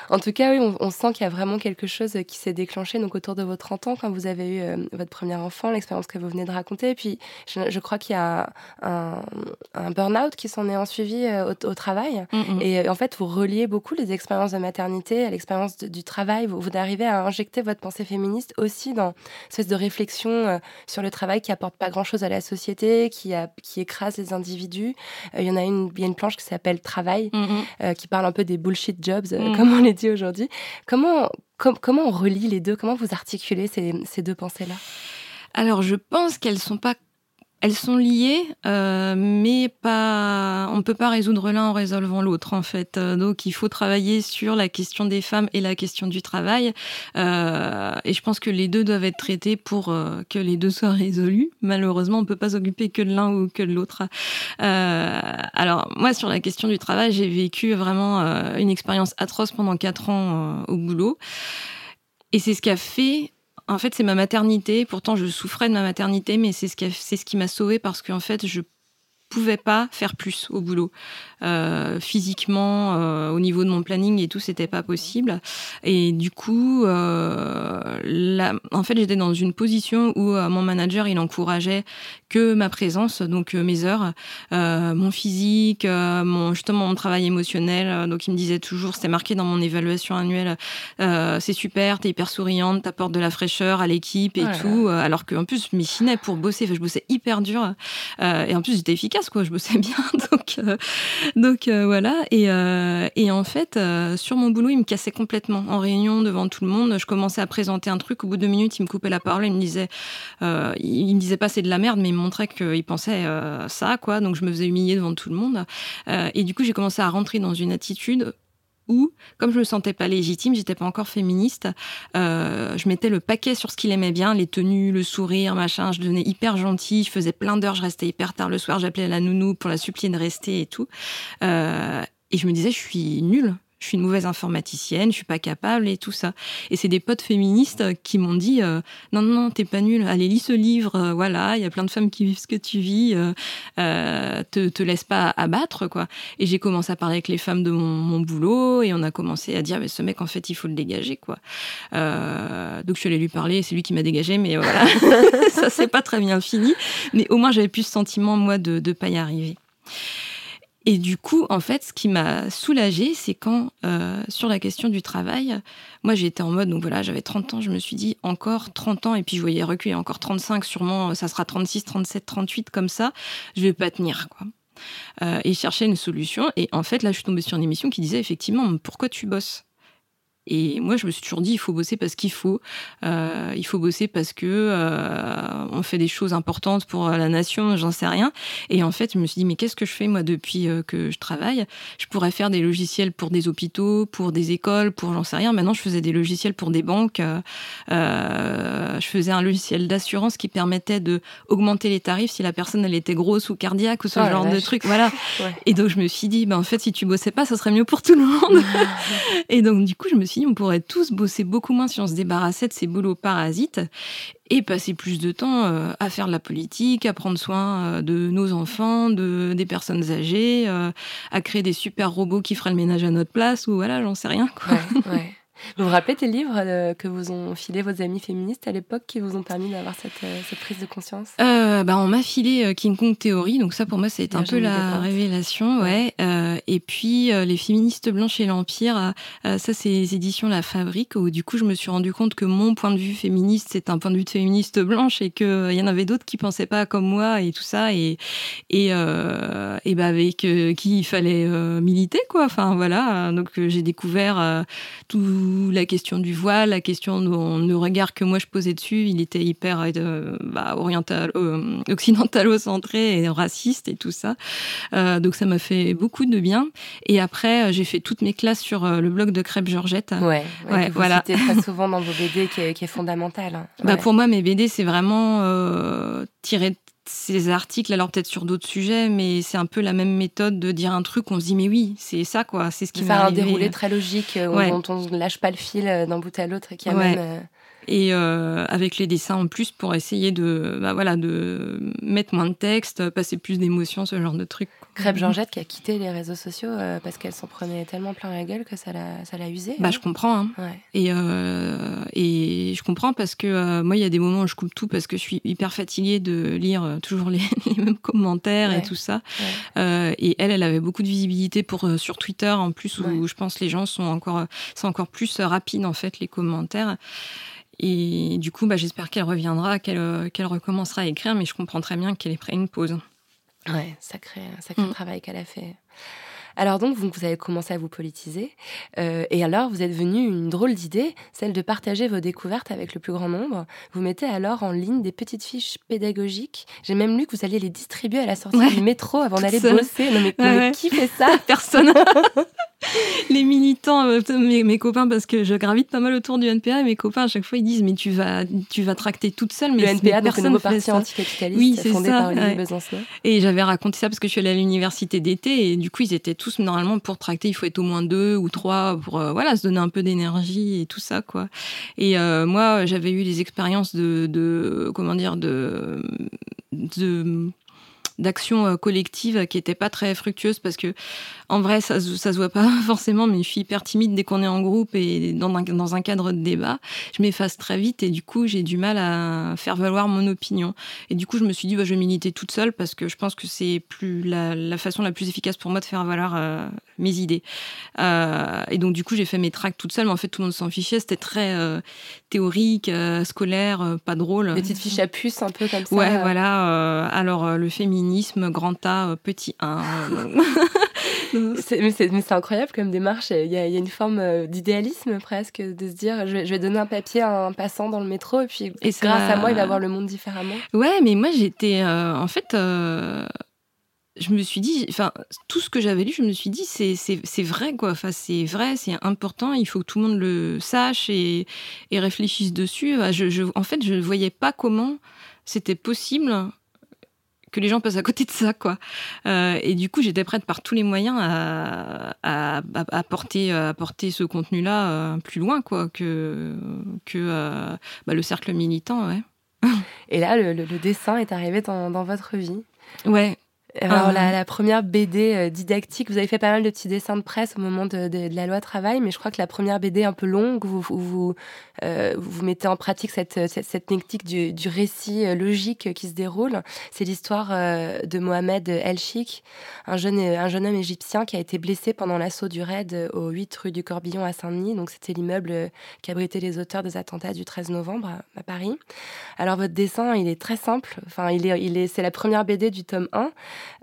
[0.09, 2.99] En tout cas, oui, on, sent qu'il y a vraiment quelque chose qui s'est déclenché
[2.99, 6.19] donc autour de vos 30 ans quand vous avez eu votre premier enfant, l'expérience que
[6.19, 6.91] vous venez de raconter.
[6.91, 8.51] Et puis, je, crois qu'il y a
[8.83, 9.00] un
[9.95, 12.27] burn-out qui s'en est en suivi euh, au, au travail.
[12.33, 15.89] Mm, Et euh, en fait, vous reliez beaucoup les expériences de maternité à l'expérience de-
[15.89, 16.47] du travail.
[16.47, 19.15] Vous, vous arrivez à injecter votre pensée féministe aussi dans
[19.49, 23.11] cette espèce de réflexion euh, sur le travail qui apporte pas grand-chose à la société,
[23.11, 24.95] qui, a, qui écrase les individus.
[25.35, 27.95] Euh, Il y en a une, y a une planche qui s'appelle Travail, Mm, mm.
[27.95, 29.57] qui parle un peu des bullshit jobs, Mm.
[29.57, 30.49] comme on les dit aujourd'hui.
[30.87, 32.77] Comment, com- comment on relie les deux?
[32.77, 34.75] Comment vous articulez ces, ces deux pensées-là?
[35.55, 36.95] Alors je pense qu'elles sont pas
[37.63, 40.69] elles sont liées, euh, mais pas.
[40.73, 42.97] On ne peut pas résoudre l'un en résolvant l'autre, en fait.
[42.97, 46.73] Euh, Donc, il faut travailler sur la question des femmes et la question du travail.
[47.17, 49.95] Euh, et je pense que les deux doivent être traités pour
[50.29, 51.51] que les deux soient résolus.
[51.61, 54.05] Malheureusement, on ne peut pas s'occuper que de l'un ou que de l'autre.
[54.59, 58.21] Alors, moi, sur la question du travail, j'ai vécu vraiment
[58.57, 61.19] une expérience atroce pendant quatre ans au boulot.
[62.33, 63.33] Et c'est ce qui a fait
[63.71, 64.85] en fait, c'est ma maternité.
[64.85, 68.47] Pourtant, je souffrais de ma maternité, mais c'est ce qui, m'a sauvée parce qu'en fait,
[68.47, 68.63] je
[69.31, 70.91] pouvais pas faire plus au boulot.
[71.43, 75.41] Euh, physiquement, euh, au niveau de mon planning et tout, c'était pas possible.
[75.83, 81.19] Et du coup, euh, là, en fait, j'étais dans une position où mon manager, il
[81.19, 81.85] encourageait
[82.29, 84.13] que ma présence, donc mes heures,
[84.51, 88.09] mon physique, mon justement mon travail émotionnel.
[88.09, 90.57] Donc, il me disait toujours, c'était marqué dans mon évaluation annuelle,
[90.99, 94.89] c'est super, t'es hyper souriante, t'apportes de la fraîcheur à l'équipe et tout.
[94.89, 96.65] Alors qu'en plus, je m'échinais pour bosser.
[96.67, 97.75] Enfin, je bossais hyper dur.
[98.21, 99.45] Et en plus, j'étais efficace, quoi.
[99.45, 99.97] Je bossais bien.
[100.31, 100.77] Donc, euh,
[101.37, 102.23] donc euh, voilà.
[102.31, 103.79] Et, euh, et en fait,
[104.17, 105.65] sur mon boulot, il me cassait complètement.
[105.69, 108.25] En réunion, devant tout le monde, je commençais à présenter un truc.
[108.25, 109.45] Au bout de deux minutes, il me coupait la parole.
[109.45, 109.89] Il me disait,
[110.41, 113.25] il, me disait pas c'est de la merde, mais il me montrait qu'il pensait
[113.69, 114.21] ça, quoi.
[114.21, 115.65] Donc je me faisais humilier devant tout le monde.
[116.07, 118.35] Et du coup, j'ai commencé à rentrer dans une attitude
[118.91, 121.69] où, comme je me sentais pas légitime, j'étais pas encore féministe,
[122.17, 125.93] euh, je mettais le paquet sur ce qu'il aimait bien, les tenues, le sourire, machin.
[125.93, 129.09] Je devenais hyper gentille, je faisais plein d'heures, je restais hyper tard le soir, j'appelais
[129.09, 130.89] la nounou pour la supplier de rester et tout.
[131.43, 133.55] Euh, et je me disais, je suis nulle.
[133.81, 136.35] Je suis une mauvaise informaticienne, je suis pas capable et tout ça.
[136.71, 140.07] Et c'est des potes féministes qui m'ont dit euh, non non non, t'es pas nulle,
[140.07, 142.47] allez lis ce livre, euh, voilà, il y a plein de femmes qui vivent ce
[142.47, 143.33] que tu vis, euh,
[143.79, 146.09] euh, te te laisse pas abattre quoi.
[146.39, 149.11] Et j'ai commencé à parler avec les femmes de mon, mon boulot et on a
[149.11, 151.39] commencé à dire mais ce mec en fait il faut le dégager quoi.
[151.93, 154.87] Donc je suis allée lui parler, c'est lui qui m'a dégagé, mais voilà,
[155.51, 156.75] ça s'est pas très bien fini.
[157.15, 159.57] Mais au moins j'avais plus ce sentiment moi de de pas y arriver.
[160.91, 164.89] Et du coup, en fait, ce qui m'a soulagée, c'est quand, euh, sur la question
[164.89, 165.61] du travail,
[166.03, 169.07] moi j'étais en mode, donc voilà, j'avais 30 ans, je me suis dit encore 30
[169.07, 172.89] ans, et puis je voyais reculer encore 35, sûrement ça sera 36, 37, 38, comme
[172.89, 173.13] ça,
[173.55, 174.49] je vais pas tenir, quoi.
[175.23, 176.51] Euh, et chercher une solution.
[176.57, 179.27] Et en fait, là, je suis tombée sur une émission qui disait effectivement, pourquoi tu
[179.27, 179.67] bosses?
[180.47, 182.61] Et moi, je me suis toujours dit, il faut bosser parce qu'il faut.
[183.05, 187.77] Euh, il faut bosser parce que euh, on fait des choses importantes pour la nation,
[187.77, 188.33] j'en sais rien.
[188.71, 190.83] Et en fait, je me suis dit, mais qu'est-ce que je fais moi depuis euh,
[190.83, 191.67] que je travaille?
[191.99, 195.53] Je pourrais faire des logiciels pour des hôpitaux, pour des écoles, pour j'en sais rien.
[195.53, 197.21] Maintenant, je faisais des logiciels pour des banques.
[197.91, 202.85] Euh, je faisais un logiciel d'assurance qui permettait de augmenter les tarifs si la personne
[202.85, 204.85] elle était grosse ou cardiaque ou ce Oh la genre de truc.
[204.85, 205.11] Voilà.
[205.41, 205.55] Ouais.
[205.65, 207.71] Et donc, je me suis dit, ben, en fait, si tu bossais pas, ça serait
[207.71, 208.63] mieux pour tout le monde.
[209.49, 212.15] Et donc, du coup, je me on pourrait tous bosser beaucoup moins si on se
[212.15, 213.81] débarrassait de ces boulots parasites
[214.51, 218.03] et passer plus de temps euh, à faire de la politique, à prendre soin euh,
[218.03, 220.91] de nos enfants, de, des personnes âgées, euh,
[221.31, 224.15] à créer des super robots qui feraient le ménage à notre place, ou voilà, j'en
[224.15, 224.49] sais rien.
[224.49, 224.79] Quoi.
[225.77, 229.03] Vous vous rappelez des livres euh, que vous ont filés vos amis féministes à l'époque
[229.07, 231.29] qui vous ont permis d'avoir cette, euh, cette prise de conscience?
[231.41, 234.37] Euh, bah, on m'a filé King Kong Theory, donc ça pour moi ça a été
[234.37, 236.15] un peu la révélation, ouais.
[236.67, 241.45] Et puis les féministes blanches et l'empire, ça c'est les éditions La Fabrique où du
[241.45, 244.11] coup je me suis rendu compte que mon point de vue féministe c'est un point
[244.11, 246.67] de vue de féministe blanche et que euh, il y en avait d'autres qui pensaient
[246.67, 247.93] pas comme moi et tout ça.
[247.93, 248.19] Et
[248.69, 251.47] et et bah avec qui il fallait
[251.81, 252.45] militer quoi.
[252.45, 254.63] Enfin voilà, donc j'ai découvert euh,
[255.73, 259.21] la question du voile, la question de, de regard que moi je posais dessus, il
[259.21, 264.37] était hyper euh, bah, oriental, euh, occidentalo-centré et raciste et tout ça.
[264.93, 266.69] Euh, donc ça m'a fait beaucoup de bien.
[267.07, 270.13] Et après, euh, j'ai fait toutes mes classes sur euh, le blog de Crêpe Georgette.
[270.21, 270.27] Ouais,
[270.67, 271.23] ouais, Ouais, que vous voilà.
[271.27, 273.55] citez très souvent dans vos BD qui est, qui est fondamental.
[273.55, 273.67] hein.
[273.85, 275.41] Bah, pour moi, mes BD, c'est vraiment
[276.43, 276.77] tirer de
[277.13, 280.73] ces articles, alors peut-être sur d'autres sujets, mais c'est un peu la même méthode de
[280.73, 283.09] dire un truc, on se dit mais oui, c'est ça quoi, c'est ce qui m'est
[283.09, 284.71] faire un déroulé très logique euh, Ouais.
[284.71, 286.95] dont on ne lâche pas le fil euh, d'un bout à l'autre et qui Ouais.
[286.95, 287.47] amène.
[287.89, 292.49] Et euh, avec les dessins en plus pour essayer de bah voilà de mettre moins
[292.49, 294.69] de texte, passer plus d'émotions, ce genre de truc.
[294.95, 298.31] Crêpe Georgette qui a quitté les réseaux sociaux euh, parce qu'elle s'en prenait tellement plein
[298.31, 299.75] la gueule que ça l'a, ça l'a usé.
[299.79, 299.91] Bah hein.
[299.93, 300.37] je comprends.
[300.37, 300.51] Hein.
[300.59, 300.79] Ouais.
[300.95, 304.47] Et, euh, et je comprends parce que euh, moi, il y a des moments où
[304.47, 307.41] je coupe tout parce que je suis hyper fatiguée de lire euh, toujours les,
[307.77, 308.79] les mêmes commentaires Ouais.
[308.79, 309.23] et tout ça.
[309.41, 309.47] Ouais.
[309.83, 313.05] Euh, et elle, elle avait beaucoup de visibilité pour euh, sur Twitter en plus où
[313.05, 313.29] Ouais.
[313.29, 316.97] je pense les gens sont encore, c'est encore plus rapide en fait les commentaires.
[317.83, 321.55] Et du coup, bah, j'espère qu'elle reviendra, qu'elle euh, qu'elle recommencera à écrire, mais je
[321.55, 322.99] comprends très bien qu'elle ait pris une pause.
[323.69, 324.91] Ouais, sacré, sacré Mm.
[324.91, 325.77] travail qu'elle a fait.
[326.57, 328.55] Alors donc, vous, vous avez commencé à vous politiser,
[328.99, 332.93] euh, et alors vous êtes venu une drôle d'idée, celle de partager vos découvertes avec
[332.93, 333.67] le plus grand nombre.
[333.93, 336.67] Vous mettez alors en ligne des petites fiches pédagogiques.
[336.83, 338.75] J'ai même lu que vous alliez les distribuer à la sortie Ouais.
[338.75, 340.11] du métro avant d'aller bosser.
[340.11, 340.71] Non mais, Ouais, mais ouais.
[340.73, 341.29] qui fait ça?
[341.47, 341.95] Personne.
[343.31, 346.81] les militants, euh, mes, mes copains, parce que je gravite pas mal autour du NPA,
[346.81, 349.53] et mes copains à chaque fois ils disent mais tu vas, tu vas tracter toute
[349.53, 352.19] seule, mais Le NPA, donc le personne nouveau fait parti anticapitaliste Oui, c'est fondé ça,
[352.19, 352.55] par Olivier ouais.
[352.55, 353.03] Besancenot.
[353.25, 356.03] Et j'avais raconté ça parce que je suis allée à l'université d'été et du coup
[356.03, 359.19] ils étaient tous normalement pour tracter il faut être au moins deux ou trois pour
[359.21, 361.49] euh, voilà se donner un peu d'énergie et tout ça quoi.
[361.99, 366.03] Et euh, moi j'avais eu des expériences de, de comment dire de
[366.73, 367.51] de
[368.19, 370.95] d'action collective qui était pas très fructueuse parce que
[371.51, 374.25] en vrai ça, se- ça se voit pas forcément mais je suis hyper timide dès
[374.25, 376.79] qu'on est en groupe et dans un, dans un cadre de débat
[377.17, 380.75] je m'efface très vite et du coup j'ai du mal à faire valoir mon opinion
[381.11, 383.09] et du coup je me suis dit bah, je vais militer toute seule parce que
[383.09, 386.05] je pense que c'est plus la, la façon la plus efficace pour moi de faire
[386.05, 386.67] valoir euh,
[386.99, 387.43] mes idées
[387.99, 390.41] Euh, et donc du coup j'ai fait mes tracts toute seule mais en fait tout
[390.43, 391.81] le monde s'en fichait c'était très euh,
[392.31, 395.95] théorique euh, scolaire euh, pas drôle Des petites fiches à puce un peu comme ça.
[395.97, 396.69] Ouais, voilà.
[396.69, 399.83] euh, alors, euh, le féminisme, grand A, petit 1.
[401.33, 403.31] Mais c'est incroyable comme démarche.
[403.31, 406.33] Il y, a, il y a une forme euh, d'idéalisme presque, de se dire je
[406.33, 408.93] vais, je vais donner un papier à un passant dans le métro et puis Et
[408.93, 410.57] ça grâce à moi, il va voir le monde différemment.
[410.75, 411.83] ouais, mais moi, j'étais.
[411.83, 412.55] euh, en fait.
[412.55, 413.27] euh,
[414.19, 415.13] je me suis dit, enfin,
[415.49, 417.93] tout ce que j'avais lu, je me suis dit, c'est vrai, quoi.
[417.93, 421.47] Enfin, c'est vrai, c'est important, il faut que tout le monde le sache et,
[421.91, 422.97] et réfléchisse dessus.
[422.97, 424.97] Enfin, Je, je- en fait, je ne voyais pas comment
[425.47, 426.35] c'était possible
[427.53, 428.79] que les gens passent à côté de ça, quoi.
[429.27, 432.63] Euh, et du coup, j'étais prête par tous les moyens à, à, à-
[432.99, 436.57] à porter, à porter ce contenu-là euh, plus loin, quoi, que,
[437.05, 439.23] que euh, bah, le cercle militant, ouais.
[440.09, 442.63] Et là, le, le- le dessin est arrivé dans, dans votre vie.
[443.05, 443.37] Ouais,
[443.81, 444.13] Alors, Ah.
[444.13, 447.23] la, la première BD euh, didactique, vous avez fait pas mal de petits dessins de
[447.23, 449.79] presse au moment de, de- de la loi travail, mais je crois que la première
[449.79, 451.35] BD un peu longue, où vous, où vous,
[451.85, 456.09] euh, vous mettez en pratique cette, cette, cette technique du, du récit euh, logique qui
[456.09, 459.45] se déroule, c'est l'histoire euh, de Mohamed El Sheikh,
[459.87, 463.09] un jeune, un jeune homme égyptien qui a été blessé pendant l'assaut du raid euh,
[463.13, 464.75] au 8 rue du Corbillon à Saint-Denis.
[464.75, 465.69] Donc, c'était l'immeuble euh,
[466.03, 468.77] qui abritait les auteurs des attentats du 13 novembre à, à Paris.
[469.39, 470.97] Alors, votre dessin, il est très simple.
[471.07, 473.31] Enfin, il est, il est, c'est la première BD du tome 1.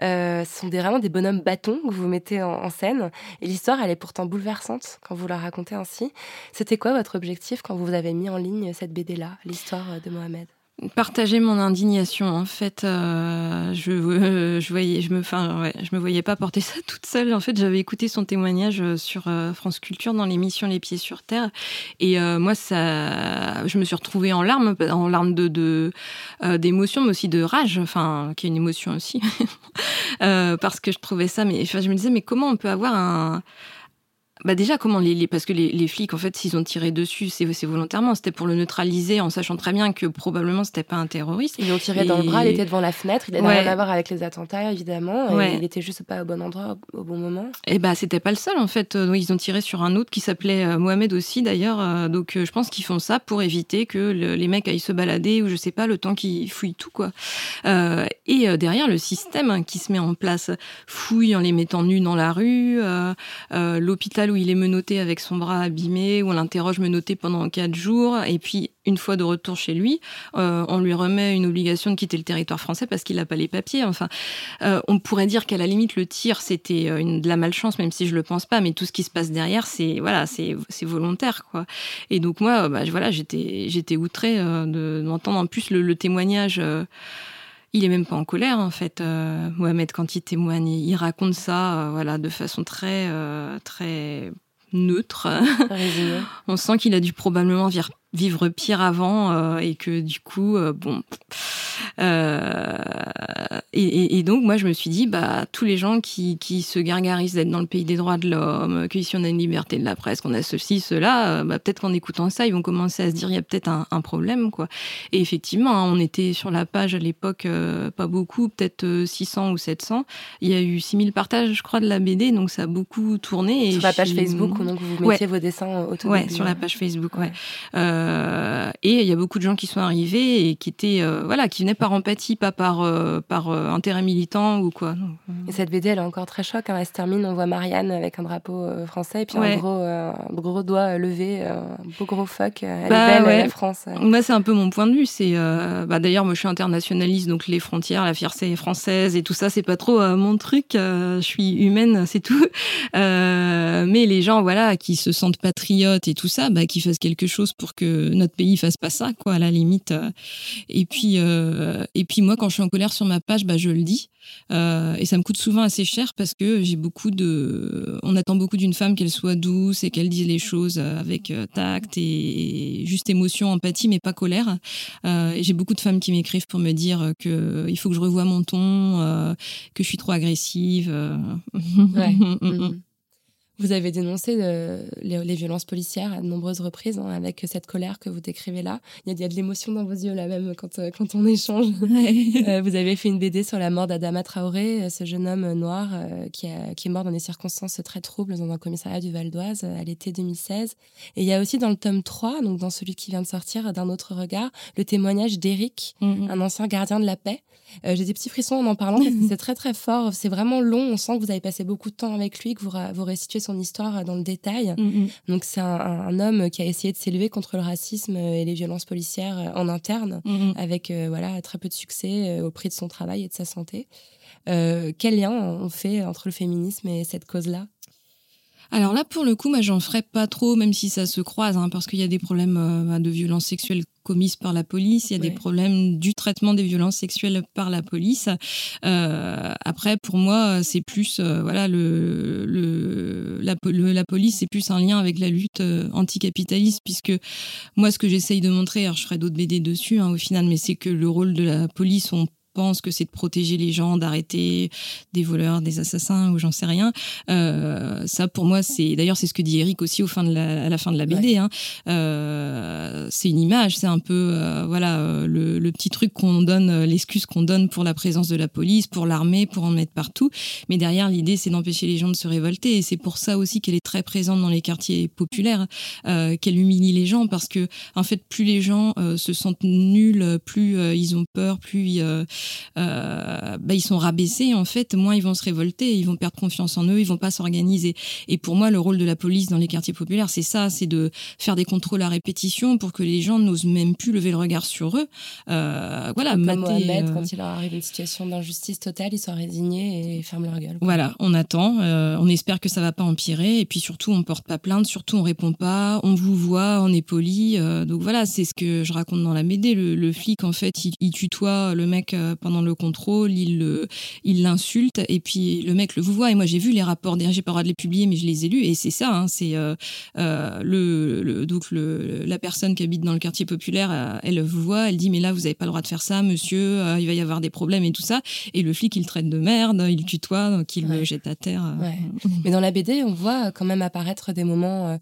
[0.01, 3.11] Euh, ce sont des, vraiment des bonhommes bâtons que vous mettez en, en scène.
[3.41, 6.13] Et l'histoire, elle est pourtant bouleversante quand vous la racontez ainsi.
[6.51, 10.47] C'était quoi votre objectif quand vous avez mis en ligne cette BD-là, l'histoire de Mohamed?
[10.95, 12.27] Partager mon indignation.
[12.27, 16.75] En fait euh, je euh, je voyais je me je me voyais pas porter ça
[16.85, 17.33] toute seule.
[17.33, 19.23] En fait j'avais écouté son témoignage euh, sur
[19.55, 21.49] France Culture dans l'émission Les pieds sur terre.
[21.99, 25.91] Et moi ça je me suis retrouvée en larmes en larmes de
[26.57, 27.79] d'émotion mais aussi de rage.
[27.79, 29.21] Enfin qui est une émotion aussi.
[30.19, 33.41] Parce que je trouvais ça mais je me disais mais comment on peut avoir un
[34.45, 36.91] bah déjà, comment les, les parce que les, les, flics, en fait, s'ils ont tiré
[36.91, 38.15] dessus, c'est volontairement.
[38.15, 41.55] C'était pour le neutraliser, en sachant très bien que probablement c'était pas un terroriste.
[41.59, 42.05] Ils l'ont tiré et...
[42.05, 42.45] dans le bras.
[42.45, 43.25] Il était devant la fenêtre.
[43.29, 43.59] Il n'avait ouais.
[43.61, 45.33] rien à voir avec les attentats, évidemment.
[45.33, 45.55] Ouais.
[45.55, 47.51] il était juste pas au bon endroit au bon moment.
[47.65, 48.95] Et bah, c'était pas le seul, en fait.
[48.95, 51.79] Donc, ils ont tiré sur un autre qui s'appelait euh, Mohamed aussi, d'ailleurs.
[51.79, 54.79] Euh, donc, euh, je pense qu'ils font ça pour éviter que le, les mecs aillent
[54.79, 57.11] se balader ou je sais pas le temps qu'ils fouillent tout, quoi.
[57.65, 60.51] Euh, et derrière, le système hein, qui se met en place
[60.85, 62.79] fouille en les mettant nus dans la rue,
[63.51, 67.75] l'hôpital où il est menotté avec son bras abîmé, où on l'interroge menotté pendant quatre
[67.75, 69.99] jours, et puis une fois de retour chez lui,
[70.35, 73.35] euh, on lui remet une obligation de quitter le territoire français parce qu'il n'a pas
[73.35, 73.83] les papiers.
[73.83, 74.07] Enfin,
[74.61, 77.91] euh, on pourrait dire qu'à la limite le tir c'était euh, de la malchance, même
[77.91, 80.55] si je le pense pas, mais tout ce qui se passe derrière, c'est voilà, c'est
[80.83, 81.65] volontaire quoi.
[82.09, 86.61] Et donc moi, bah, voilà, j'étais j'étais outrée euh, d'entendre en plus le témoignage.
[87.77, 90.67] Il est même pas en colère en fait euh, Mohamed quand il témoigne.
[90.67, 94.31] Il raconte ça euh, voilà de façon très euh, très
[94.73, 95.27] neutre.
[96.47, 97.91] On sent qu'il a dû probablement vivre
[98.55, 101.01] pire avant euh, et que du coup euh, bon
[101.99, 102.77] euh,
[103.73, 107.33] et, donc moi je me suis dit bah tous les gens qui, qui se gargarisent
[107.33, 109.95] d'être dans le pays des droits de l'homme qu'ici on a une liberté de la
[109.95, 113.15] presse qu'on a ceci cela bah, peut-être qu'en écoutant ça ils vont commencer à se
[113.15, 114.67] dire il y a peut-être un, un, problème quoi
[115.11, 117.47] et effectivement hein, on était sur la page à l'époque
[117.95, 120.05] pas beaucoup peut-être 600 ou 700
[120.41, 123.17] il y a eu 6000 partages je crois de la BD donc ça a beaucoup
[123.17, 125.31] tourné et sur la page Facebook donc vous mettiez ouais.
[125.33, 127.31] vos dessins autour ouais, sur la page Facebook ouais,
[127.73, 128.06] ouais.
[128.07, 131.23] Euh, et il y a beaucoup de gens qui sont arrivés et qui étaient euh,
[131.25, 134.95] voilà, qui venaient par empathie, pas par euh, par intérêt militant ou quoi.
[135.47, 136.69] Et cette BD, elle est encore très choc.
[136.69, 136.77] Hein.
[136.79, 139.55] Elle se termine, on voit Marianne avec un drapeau français et puis ouais.
[139.55, 141.63] un gros un gros doigt levé, un
[141.99, 142.63] beau gros fuck.
[142.63, 143.43] Elle bah, est belle, ouais.
[143.43, 143.85] la France.
[143.99, 145.05] Moi, c'est un peu mon point de vue.
[145.05, 145.33] C'est
[145.87, 149.49] bah, d'ailleurs, moi, je suis internationaliste, donc les frontières, la fierté française et tout ça,
[149.49, 150.67] c'est pas trop mon truc.
[150.73, 152.45] je suis humaine, c'est tout.
[152.93, 157.27] mais les gens, voilà, qui se sentent patriotes et tout ça, bah, qui fassent quelque
[157.27, 159.93] chose pour que notre pays fasse pas ça, quoi, à la limite.
[160.69, 163.57] Et puis, euh, et puis moi, quand je suis en colère sur ma page, bah,
[163.57, 164.09] je le dis.
[164.51, 168.35] Euh, et ça me coûte souvent assez cher parce que j'ai beaucoup de, on attend
[168.35, 172.83] beaucoup d'une femme qu'elle soit douce et qu'elle dise les choses avec euh, tact et
[172.85, 174.57] juste émotion, empathie, mais pas colère.
[175.05, 177.99] Euh, j'ai beaucoup de femmes qui m'écrivent pour me dire que il faut que je
[177.99, 179.33] revoie mon ton, euh,
[179.73, 180.93] que je suis trop agressive.
[181.53, 182.11] Ouais.
[182.41, 182.79] mmh.
[183.59, 187.65] Vous avez dénoncé le, les, les, violences policières à de nombreuses reprises, hein, avec cette
[187.65, 188.79] colère que vous décrivez là.
[189.05, 190.91] Il y a, il y a de l'émotion dans vos yeux là même quand, euh,
[190.95, 191.65] quand on échange.
[192.47, 195.53] euh, vous avez fait une BD sur la mort d'Adama Traoré, euh, ce jeune homme
[195.53, 198.99] noir euh, qui, a, qui est mort dans des circonstances très troubles dans un commissariat
[198.99, 200.75] du Val d'Oise à l'été 2016.
[201.15, 203.27] Et il y a aussi dans le tome 3, donc dans celui qui vient de
[203.27, 206.31] sortir d'un autre regard, le témoignage d'Éric, mm -hmm.
[206.31, 207.41] un ancien gardien de la paix.
[207.83, 210.13] J'ai des petits frissons en en parlant parce que c'est très très fort.
[210.13, 210.85] C'est vraiment long.
[210.93, 213.41] On sent que vous avez passé beaucoup de temps avec lui, que vous, vous restituez
[213.47, 214.67] son histoire dans le détail.
[214.77, 215.07] Mm -hmm.
[215.31, 215.79] Donc c'est un,
[216.09, 219.67] un, homme qui a essayé de s'élever contre le racisme et les violences policières en
[219.77, 223.19] interne, mm avec euh, voilà très peu de succès euh, au prix de son travail
[223.23, 223.87] et de sa santé.
[224.49, 227.67] Euh, quel lien on fait entre le féminisme et cette cause-là?
[228.71, 231.57] Alors là, pour le coup, moi, j'en ferai pas trop, même si ça se croise,
[231.57, 235.09] hein, parce qu'il y a des problèmes euh, de violences sexuelles commises par la police,
[235.09, 235.29] il y a ouais.
[235.29, 238.29] des problèmes du traitement des violences sexuelles par la police.
[238.85, 244.47] Euh, après, pour moi, c'est plus, euh, voilà, le, le, la, le, la police, c'est
[244.47, 245.61] plus un lien avec la lutte
[245.93, 247.13] anticapitaliste, puisque
[247.75, 250.45] moi, ce que j'essaye de montrer, alors je ferai d'autres BD dessus, hein, au final,
[250.45, 253.71] mais c'est que le rôle de la police, on pense que c'est de protéger les
[253.71, 254.71] gens, d'arrêter
[255.13, 256.91] des voleurs, des assassins ou j'en sais rien.
[257.29, 260.33] Euh, ça, pour moi, c'est d'ailleurs c'est ce que dit Eric aussi au fin de
[260.33, 261.27] la, à la fin de la BD.
[261.27, 261.37] Ouais.
[261.37, 261.49] Hein.
[261.87, 266.83] Euh, c'est une image, c'est un peu euh, voilà le, le, petit truc qu'on donne,
[266.85, 270.31] l'excuse qu'on donne pour la présence de la police, pour l'armée, pour en mettre partout.
[270.67, 272.77] Mais derrière, l'idée, c'est d'empêcher les gens de se révolter.
[272.77, 275.67] Et c'est pour ça aussi qu'elle est très présente dans les quartiers populaires,
[276.03, 280.95] qu'elle humilie les gens parce que en fait, plus les gens se sentent nuls, plus
[280.95, 282.25] ils ont peur, plus ils
[282.77, 286.37] euh, bah, ils sont rabaissés en fait, moins ils vont se révolter, ils vont perdre
[286.37, 287.95] confiance en eux, ils vont pas s'organiser.
[288.27, 290.87] Et pour moi, le rôle de la police dans les quartiers populaires, c'est ça, c'est
[290.87, 294.37] de faire des contrôles à répétition pour que les gens n'osent même plus lever le
[294.37, 295.07] regard sur eux.
[295.49, 299.19] Euh, voilà, Comme mater, Mohamed, euh, quand il leur arrive une situation d'injustice totale, ils
[299.19, 300.77] sont résignés et ferment leur gueule.
[300.79, 300.87] quoi.
[300.87, 304.23] Voilà, on attend, euh, on espère que ça va pas empirer, et puis surtout on
[304.23, 307.57] porte pas plainte, surtout on répond pas, on vous voit, on est poli,
[307.87, 309.73] donc voilà, c'est ce que je raconte dans la BD.
[309.73, 313.87] Le, le flic en fait, il, il tutoie le mec pendant le contrôle, il le,
[314.23, 316.31] il l'insulte, et puis le mec le vous voit.
[316.31, 318.15] Et moi j'ai vu les rapports, d'ailleurs j'ai pas le droit de les publier, mais
[318.15, 319.75] je les ai lus, et c'est ça, hein, c'est euh,
[320.17, 324.41] euh, le, le- donc le, la personne qui habite dans le quartier populaire, euh, elle
[324.41, 326.59] vous voit, elle dit mais là vous avez pas le droit de faire ça, monsieur,
[326.81, 328.21] euh, il va y avoir des problèmes et tout ça,
[328.53, 330.99] et le flic il traite de merde, il le tutoie, donc il Ouais.
[330.99, 331.63] le jette à terre.
[331.65, 331.83] euh.
[331.83, 331.97] Ouais.
[332.45, 334.97] Mais dans la BD, on voit quand même apparaître des moments,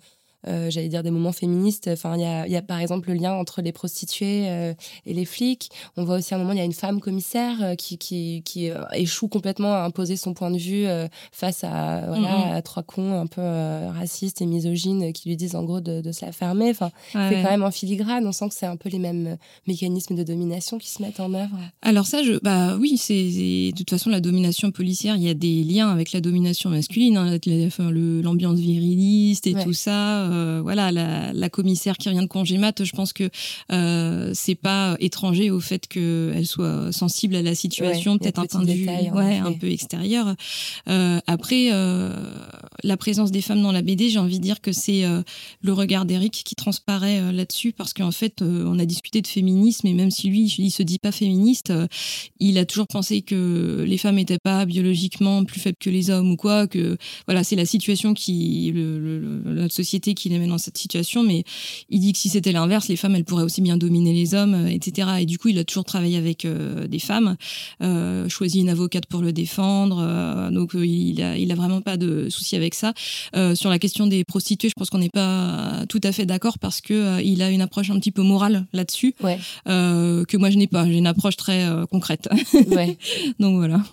[0.47, 1.89] euh, j'allais dire des moments féministes.
[1.91, 4.73] Enfin, il y a, y a par exemple le lien entre les prostituées euh,
[5.05, 5.69] et les flics.
[5.97, 8.41] On voit aussi à un moment, il y a une femme commissaire euh, qui, qui,
[8.45, 10.85] qui échoue complètement à imposer son point de vue
[11.31, 12.53] face à, voilà, Mhm.
[12.55, 16.11] à trois cons un peu racistes et misogynes qui lui disent en gros de, de
[16.11, 16.69] se la fermer.
[16.69, 18.25] Enfin, Ouais, c'est quand même en filigrane.
[18.27, 19.37] On sent que c'est un peu les mêmes
[19.67, 21.57] mécanismes de domination qui se mettent en œuvre.
[21.81, 25.15] Alors ça, je, bah oui, c'est de toute façon la domination policière.
[25.15, 27.37] Il y a des liens avec la domination masculine, hein,
[28.23, 29.63] l'ambiance viriliste et Ouais.
[29.63, 30.25] tout ça.
[30.35, 33.29] Euh, voilà, la, la commissaire qui revient de congé mat, je pense que
[33.71, 38.45] euh, c'est pas étranger au fait qu'elle soit sensible à la situation, Ouais, peut-être un
[38.47, 38.85] point de vue,
[39.17, 40.35] ouais, un peu extérieur.
[40.89, 41.69] Euh, après,
[42.83, 45.03] la présence des femmes dans la BD, j'ai envie de dire que c'est
[45.61, 49.93] le regard d'Eric qui transparaît là-dessus parce qu'en fait, on a discuté de féminisme et
[49.93, 51.71] même si lui, il se dit pas féministe,
[52.39, 56.31] il a toujours pensé que les femmes n'étaient pas biologiquement plus faibles que les hommes
[56.31, 60.47] ou quoi, que voilà, c'est la situation qui, le- le- notre société qui les met
[60.47, 61.43] dans cette situation, mais
[61.89, 64.53] il dit que si c'était l'inverse, les femmes, elles pourraient aussi bien dominer les hommes,
[64.53, 65.07] euh, etc.
[65.21, 67.35] Et du coup, il a toujours travaillé avec euh, des femmes,
[67.81, 71.97] euh, choisi une avocate pour le défendre, euh, donc il a, il a vraiment pas
[71.97, 72.93] de souci avec ça.
[73.55, 76.81] Sur la question des prostituées, je pense qu'on n'est pas tout à fait d'accord parce
[76.81, 79.37] que il a une approche un petit peu morale là-dessus, Ouais.
[79.65, 80.85] que moi je n'ai pas.
[80.87, 82.29] J'ai une approche très concrète.
[82.67, 82.97] ouais.
[83.39, 83.83] donc voilà.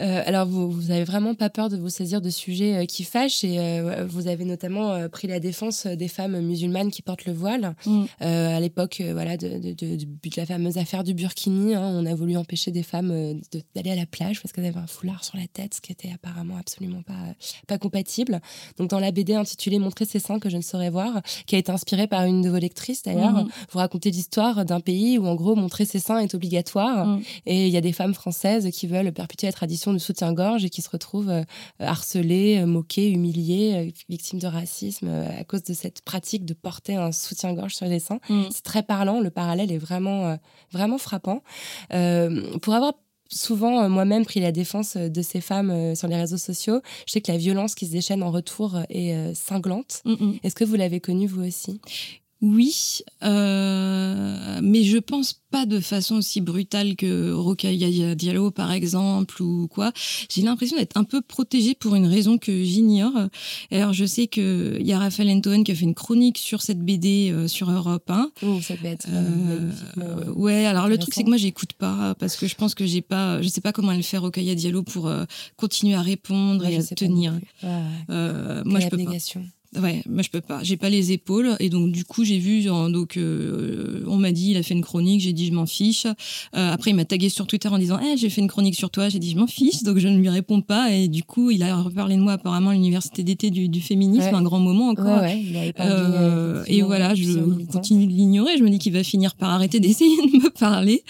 [0.00, 3.04] Euh, alors, vous, vous avez vraiment pas peur de vous saisir de sujets euh, qui
[3.04, 7.32] fâchent et euh, vous avez notamment pris la défense des femmes musulmanes qui portent le
[7.32, 7.74] voile.
[7.86, 8.04] Mm.
[8.20, 12.36] À l'époque, voilà, de, de, de- la fameuse affaire du Burkini, hein, on a voulu
[12.36, 13.40] empêcher des femmes
[13.74, 16.12] d'aller à la plage parce qu'elles avaient un foulard sur la tête, ce qui était
[16.12, 17.14] apparemment absolument pas,
[17.66, 18.40] pas compatible.
[18.78, 21.58] Donc, dans la BD intitulée Montrer ses seins que je ne saurais voir, qui a
[21.58, 23.48] été inspirée par une de vos lectrices d'ailleurs, Mhm.
[23.72, 27.06] vous racontez l'histoire d'un pays où en gros montrer ses seins est obligatoire.
[27.06, 27.20] Mm.
[27.46, 30.70] Et il y a des femmes françaises qui veulent perpétuer la tradition du soutien-gorge et
[30.70, 31.42] qui se retrouvent euh,
[31.78, 36.96] harcelées, euh, moquées, humiliées, euh, victimes de racisme à cause de cette pratique de porter
[36.96, 38.20] un soutien-gorge sur les seins.
[38.28, 38.44] Mm.
[38.50, 40.38] C'est très parlant, le parallèle est vraiment,
[40.72, 41.42] vraiment frappant.
[41.90, 42.92] Pour avoir
[43.28, 46.80] souvent euh, moi-même pris la défense euh, de ces femmes euh, sur les réseaux sociaux,
[47.06, 50.02] je sais que la violence qui se déchaîne en retour est cinglante.
[50.04, 50.38] Mm, mm.
[50.42, 51.80] Est-ce que vous l'avez connue vous aussi?
[52.40, 59.42] Oui, euh, mais je pense pas de façon aussi brutale que Rokhaya Diallo par exemple
[59.42, 59.92] ou quoi.
[60.30, 63.28] J'ai l'impression d'être un peu protégée pour une raison que j'ignore.
[63.72, 66.62] Alors je sais que il y a Raphaël Antoine qui a fait une chronique sur
[66.62, 68.30] cette BD euh, sur Europe 1.
[68.42, 72.14] Ouh, Ça devait être euh, Euh, ouais, alors le truc c'est que moi j'écoute pas
[72.20, 74.84] parce que je pense que j'ai pas, je sais pas comment elle fait Rokhaya Diallo
[74.84, 75.10] pour
[75.56, 77.34] continuer à répondre Ouais, et à tenir.
[77.64, 79.12] Euh, moi je peux pas.
[79.80, 80.60] Ouais, moi je peux pas.
[80.62, 84.32] J'ai pas les épaules et donc du coup j'ai vu genre, donc euh, on m'a
[84.32, 86.06] dit il a fait une chronique, j'ai dit je m'en fiche.
[86.06, 88.88] Euh, après il m'a tagué sur Twitter en disant eh j'ai fait une chronique sur
[88.90, 91.50] toi, j'ai dit je m'en fiche donc je ne lui réponds pas et du coup
[91.50, 94.34] il a reparlé de moi apparemment à l'université d'été du, du féminisme Ouais.
[94.34, 95.20] un grand moment encore.
[95.20, 97.38] Ouais, ouais, il avait Euh, euh, et voilà, je
[97.70, 98.56] continue de l'ignorer.
[98.58, 101.02] Je me dis qu'il va finir par arrêter d'essayer de me parler.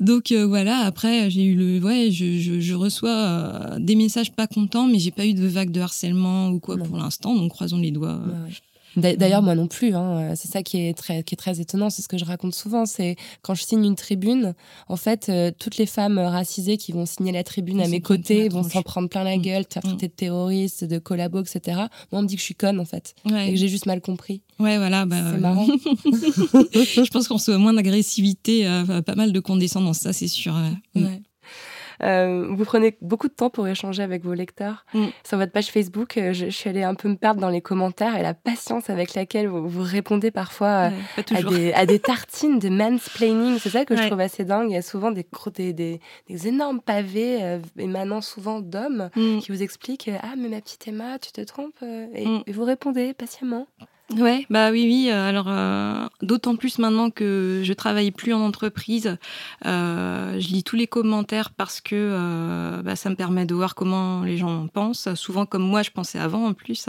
[0.00, 0.78] Donc euh, voilà.
[0.78, 4.98] Après, j'ai eu le, ouais, je, je, je reçois euh, des messages pas contents, mais
[4.98, 7.34] j'ai pas eu de vague de harcèlement ou quoi pour l'instant.
[7.36, 7.97] Donc croisons les doigts.
[8.06, 8.52] Ouais, ouais.
[8.96, 9.94] D'a- D'ailleurs, moi non plus.
[9.94, 10.34] hein.
[10.34, 11.88] C'est ça qui est très, qui est très étonnant.
[11.90, 12.86] C'est ce que je raconte souvent.
[12.86, 14.54] C'est quand je signe une tribune,
[14.88, 18.48] en fait, euh, toutes les femmes racisées qui vont signer la tribune à mes côtés
[18.48, 19.42] vont s'en prendre plein la Mm.
[19.42, 19.88] gueule, te faire Mm.
[19.90, 21.60] traiter de terroriste, de collabo, etc.
[21.76, 23.14] Moi, on me dit que je suis conne, en fait.
[23.26, 24.40] Et que j'ai juste mal compris.
[24.58, 25.04] ouais, voilà.
[25.04, 25.66] Bah, C'est euh, marrant.
[26.72, 30.56] je pense qu'on reçoit moins d'agressivité, euh, pas mal de condescendance, ça c'est sûr.
[32.02, 34.84] Euh, vous prenez beaucoup de temps pour échanger avec vos lecteurs.
[34.94, 35.06] Mm.
[35.24, 37.60] Sur votre page Facebook, euh, je, je suis allée un peu me perdre dans les
[37.60, 41.86] commentaires et la patience avec laquelle vous, vous répondez parfois euh, Ouais, à des, à
[41.86, 43.58] des tartines de mansplaining.
[43.58, 44.70] C'est ça que je trouve assez dingue.
[44.70, 49.10] Il y a souvent des, gros- des, des, des énormes pavés euh, émanant souvent d'hommes
[49.16, 49.38] Mm.
[49.38, 51.82] qui vous expliquent Ah, mais ma petite Emma, tu te trompes
[52.14, 52.42] et, Mm.
[52.46, 53.66] et vous répondez patiemment.
[54.16, 55.10] Ouais, bah oui, oui.
[55.10, 59.18] euh, Alors, euh, d'autant plus maintenant que je travaille plus en entreprise,
[59.66, 64.22] euh, je lis tous les commentaires parce que bah, ça me permet de voir comment
[64.22, 65.12] les gens pensent.
[65.14, 66.86] Souvent, comme moi, je pensais avant en plus.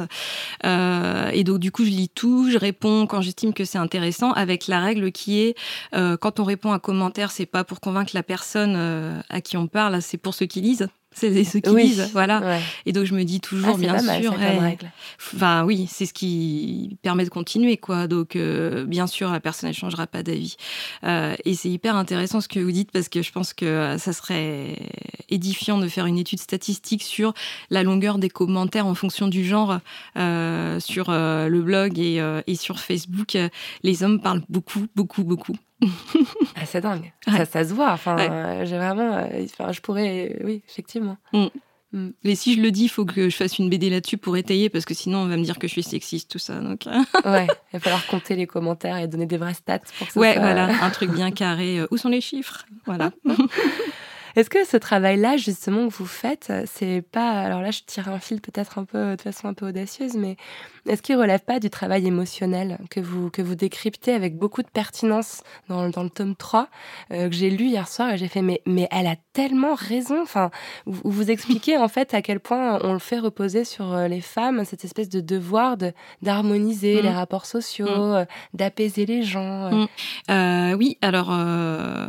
[0.63, 4.67] Et donc, du coup, je lis tout, je réponds quand j'estime que c'est intéressant, avec
[4.67, 5.55] la règle qui est
[5.91, 9.67] quand on répond à un commentaire, c'est pas pour convaincre la personne à qui on
[9.67, 10.87] parle, c'est pour ceux qui lisent.
[11.11, 11.83] C'est ceux qui Oui.
[11.83, 12.39] lisent, voilà.
[12.39, 12.59] Ouais.
[12.85, 14.91] Et donc je me dis toujours, Ah, bien pas mal, sûr, ça, comme eh, règle.
[15.35, 18.07] Enfin oui, c'est ce qui permet de continuer quoi.
[18.07, 20.55] Donc euh, bien sûr la personne ne changera pas d'avis.
[21.03, 23.97] Euh, et c'est hyper intéressant ce que vous dites parce que je pense que euh,
[23.97, 24.77] ça serait
[25.29, 27.33] édifiant de faire une étude statistique sur
[27.69, 29.79] la longueur des commentaires en fonction du genre
[30.15, 33.37] euh, sur le blog et, et sur Facebook.
[33.83, 35.55] Les hommes parlent beaucoup, beaucoup, beaucoup.
[36.55, 37.11] Ah, c'est dingue.
[37.27, 37.37] Ouais.
[37.37, 37.91] Ça, ça se voit.
[37.91, 38.29] Enfin, Ouais.
[38.29, 39.13] euh, j'ai vraiment.
[39.17, 40.37] euh, enfin, je pourrais.
[40.43, 41.17] Oui, effectivement.
[42.23, 44.69] Et si je le dis, il faut que je fasse une BD là-dessus pour étayer
[44.69, 46.59] parce que sinon on va me dire que je suis sexiste tout ça.
[46.59, 46.91] Donc euh,
[47.25, 50.19] Ouais, il va falloir compter les commentaires et donner des vrais stats pour que ça
[50.19, 51.79] ouais, voilà, un truc bien carré.
[51.89, 52.65] Où sont les chiffres?
[52.85, 53.11] Voilà.
[54.39, 57.29] Est-ce que ce travail-là, justement, que vous faites, c'est pas.
[57.31, 60.37] Alors là, je tire un fil peut-être un peu de façon un peu audacieuse, mais
[60.87, 64.69] est-ce qu'il relève pas du travail émotionnel que vous, que vous décryptez avec beaucoup de
[64.69, 66.69] pertinence dans, dans le tome 3
[67.11, 70.21] euh, que j'ai lu hier soir et j'ai fait mais, mais elle a tellement raison.
[70.21, 70.51] Enfin,
[70.85, 74.21] vous, vous expliquez en fait à quel point on le fait reposer sur euh, les
[74.21, 77.03] femmes, cette espèce de devoir de d'harmoniser Mm.
[77.03, 78.13] les rapports sociaux, Mm.
[78.13, 79.65] euh, d'apaiser les gens.
[79.65, 79.71] euh.
[79.71, 79.87] Mm.
[80.31, 82.07] Euh, oui, alors euh,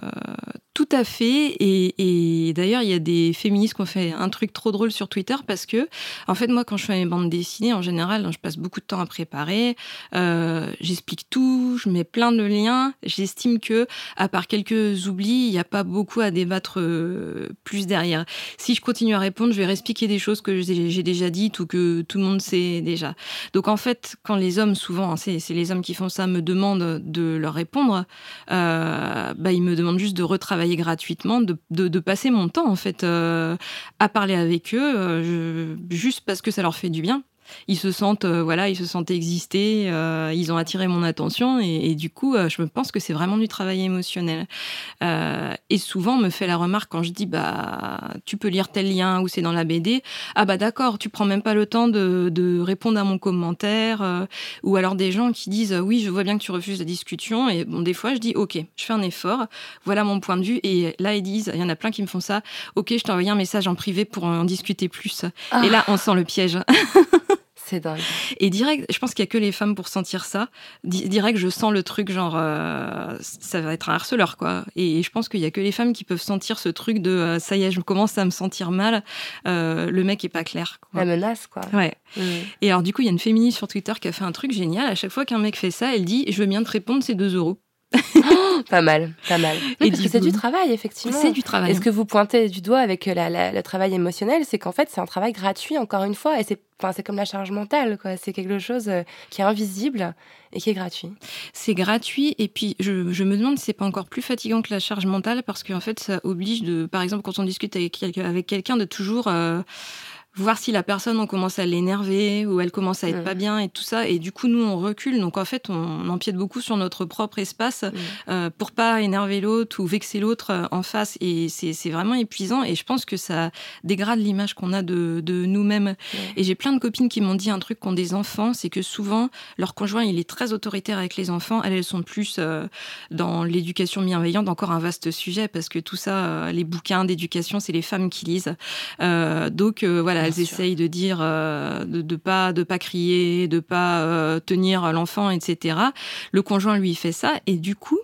[0.72, 1.56] tout à fait.
[1.60, 5.08] Et, d'ailleurs, il y a des féministes qui ont fait un truc trop drôle sur
[5.08, 5.88] Twitter parce que,
[6.28, 8.84] en fait, moi, quand je fais mes bandes dessinées, en général, je passe beaucoup de
[8.84, 9.76] temps à préparer.
[10.14, 12.94] Euh, J'explique tout, je mets plein de liens.
[13.02, 17.86] J'estime que, à part quelques oublis, il n'y a pas beaucoup à débattre euh, plus
[17.86, 18.24] derrière.
[18.56, 21.66] Si je continue à répondre, je vais réexpliquer des choses que j'ai déjà dites ou
[21.66, 23.14] que tout le monde sait déjà.
[23.52, 26.40] Donc en fait, quand les hommes, souvent, hein, c'est les hommes qui font ça, me
[26.40, 28.04] demandent de leur répondre,
[28.50, 33.04] euh, bah, ils me demandent juste de retravailler gratuitement, de, passer mon temps en fait
[33.04, 33.56] euh,
[33.98, 37.22] à parler avec eux, euh, juste parce que ça leur fait du bien.
[37.68, 41.60] Ils se sentent, euh, voilà, ils se sentent exister, euh, ils ont attiré mon attention
[41.60, 44.46] et, et du coup, euh, je me pense que c'est vraiment du travail émotionnel.
[45.70, 48.94] Et souvent, on me fait la remarque quand je dis, bah, tu peux lire tel
[48.94, 50.02] lien ou c'est dans la BD.
[50.34, 54.26] Ah bah d'accord, tu prends même pas le temps de, de répondre à mon commentaire.
[54.62, 57.48] ou alors des gens qui disent, oui, je vois bien que tu refuses la discussion.
[57.48, 59.46] Et bon, des fois, je dis, ok, je fais un effort.
[59.84, 60.60] Voilà mon point de vue.
[60.62, 62.42] Et là, ils disent, il y en a plein qui me font ça.
[62.76, 65.24] Ok, je t'ai envoyé un message en privé pour en discuter plus.
[65.50, 65.62] Ah.
[65.64, 66.58] Et là, on sent le piège.
[67.70, 68.00] C'est dingue.
[68.38, 70.48] Et direct, je pense qu'il y a que les femmes pour sentir ça.
[70.82, 74.64] Di- Direct, je sens le truc genre euh, ça va être un harceleur quoi.
[74.76, 77.10] Et je pense qu'il y a que les femmes qui peuvent sentir ce truc de
[77.10, 79.04] euh, ça y est, je commence à me sentir mal.
[79.46, 80.78] euh, le mec est pas clair.
[80.90, 81.04] Quoi.
[81.04, 81.62] La menace, quoi.
[81.72, 81.94] Ouais.
[82.16, 82.20] Mm.
[82.62, 84.32] Et alors du coup, il y a une féministe sur Twitter qui a fait un
[84.32, 84.86] truc génial.
[84.90, 87.14] À chaque fois qu'un mec fait ça, elle dit je veux bien te répondre, c'est
[87.14, 87.60] 2 euros.
[88.68, 89.56] Pas mal, pas mal.
[89.56, 91.18] Et Oui, parce que c'est du travail, effectivement.
[91.20, 91.72] C'est du travail.
[91.72, 94.58] Et ce que vous pointez du doigt avec euh, la- la- le travail émotionnel, c'est
[94.58, 97.24] qu'en fait, c'est un travail gratuit, encore une fois, et c'est enfin, c'est comme la
[97.24, 98.16] charge mentale, quoi.
[98.16, 100.14] C'est quelque chose euh, qui est invisible
[100.52, 101.10] et qui est gratuit.
[101.52, 104.72] C'est gratuit et puis je, je me demande si c'est pas encore plus fatigant que
[104.72, 107.92] la charge mentale parce qu'en fait ça oblige de, par exemple quand on discute avec
[107.92, 109.60] quelqu'un, avec quelqu'un de toujours euh,
[110.36, 113.24] voir si la personne on commence à l'énerver ou elle commence à être Mm.
[113.24, 114.06] pas bien et tout ça.
[114.06, 115.18] Et du coup nous on recule.
[115.20, 117.90] Donc en fait on, empiète beaucoup sur notre propre espace Mm.
[118.28, 121.18] euh, pour pas énerver l'autre ou vexer l'autre euh, en face.
[121.20, 122.62] Et c'est vraiment épuisant.
[122.62, 123.50] Et je pense que ça
[123.84, 125.94] dégrade l'image qu'on a de, de nous-mêmes.
[126.36, 128.82] Et j'ai plein de copines qui m'ont dit un truc qu'ont des enfants, c'est que
[128.82, 132.66] souvent leur conjoint il est très autoritaire avec les enfants, elles elles sont plus euh,
[133.10, 137.58] dans l'éducation bienveillante, encore un vaste sujet parce que tout ça, euh, les bouquins d'éducation,
[137.60, 138.54] c'est les femmes qui lisent.
[139.00, 140.42] Donc voilà, elles sûr.
[140.42, 145.30] essayent de dire euh, de, de pas de pas crier, de pas euh, tenir l'enfant,
[145.30, 145.78] etc.
[146.32, 148.00] Le conjoint lui fait ça et du coup.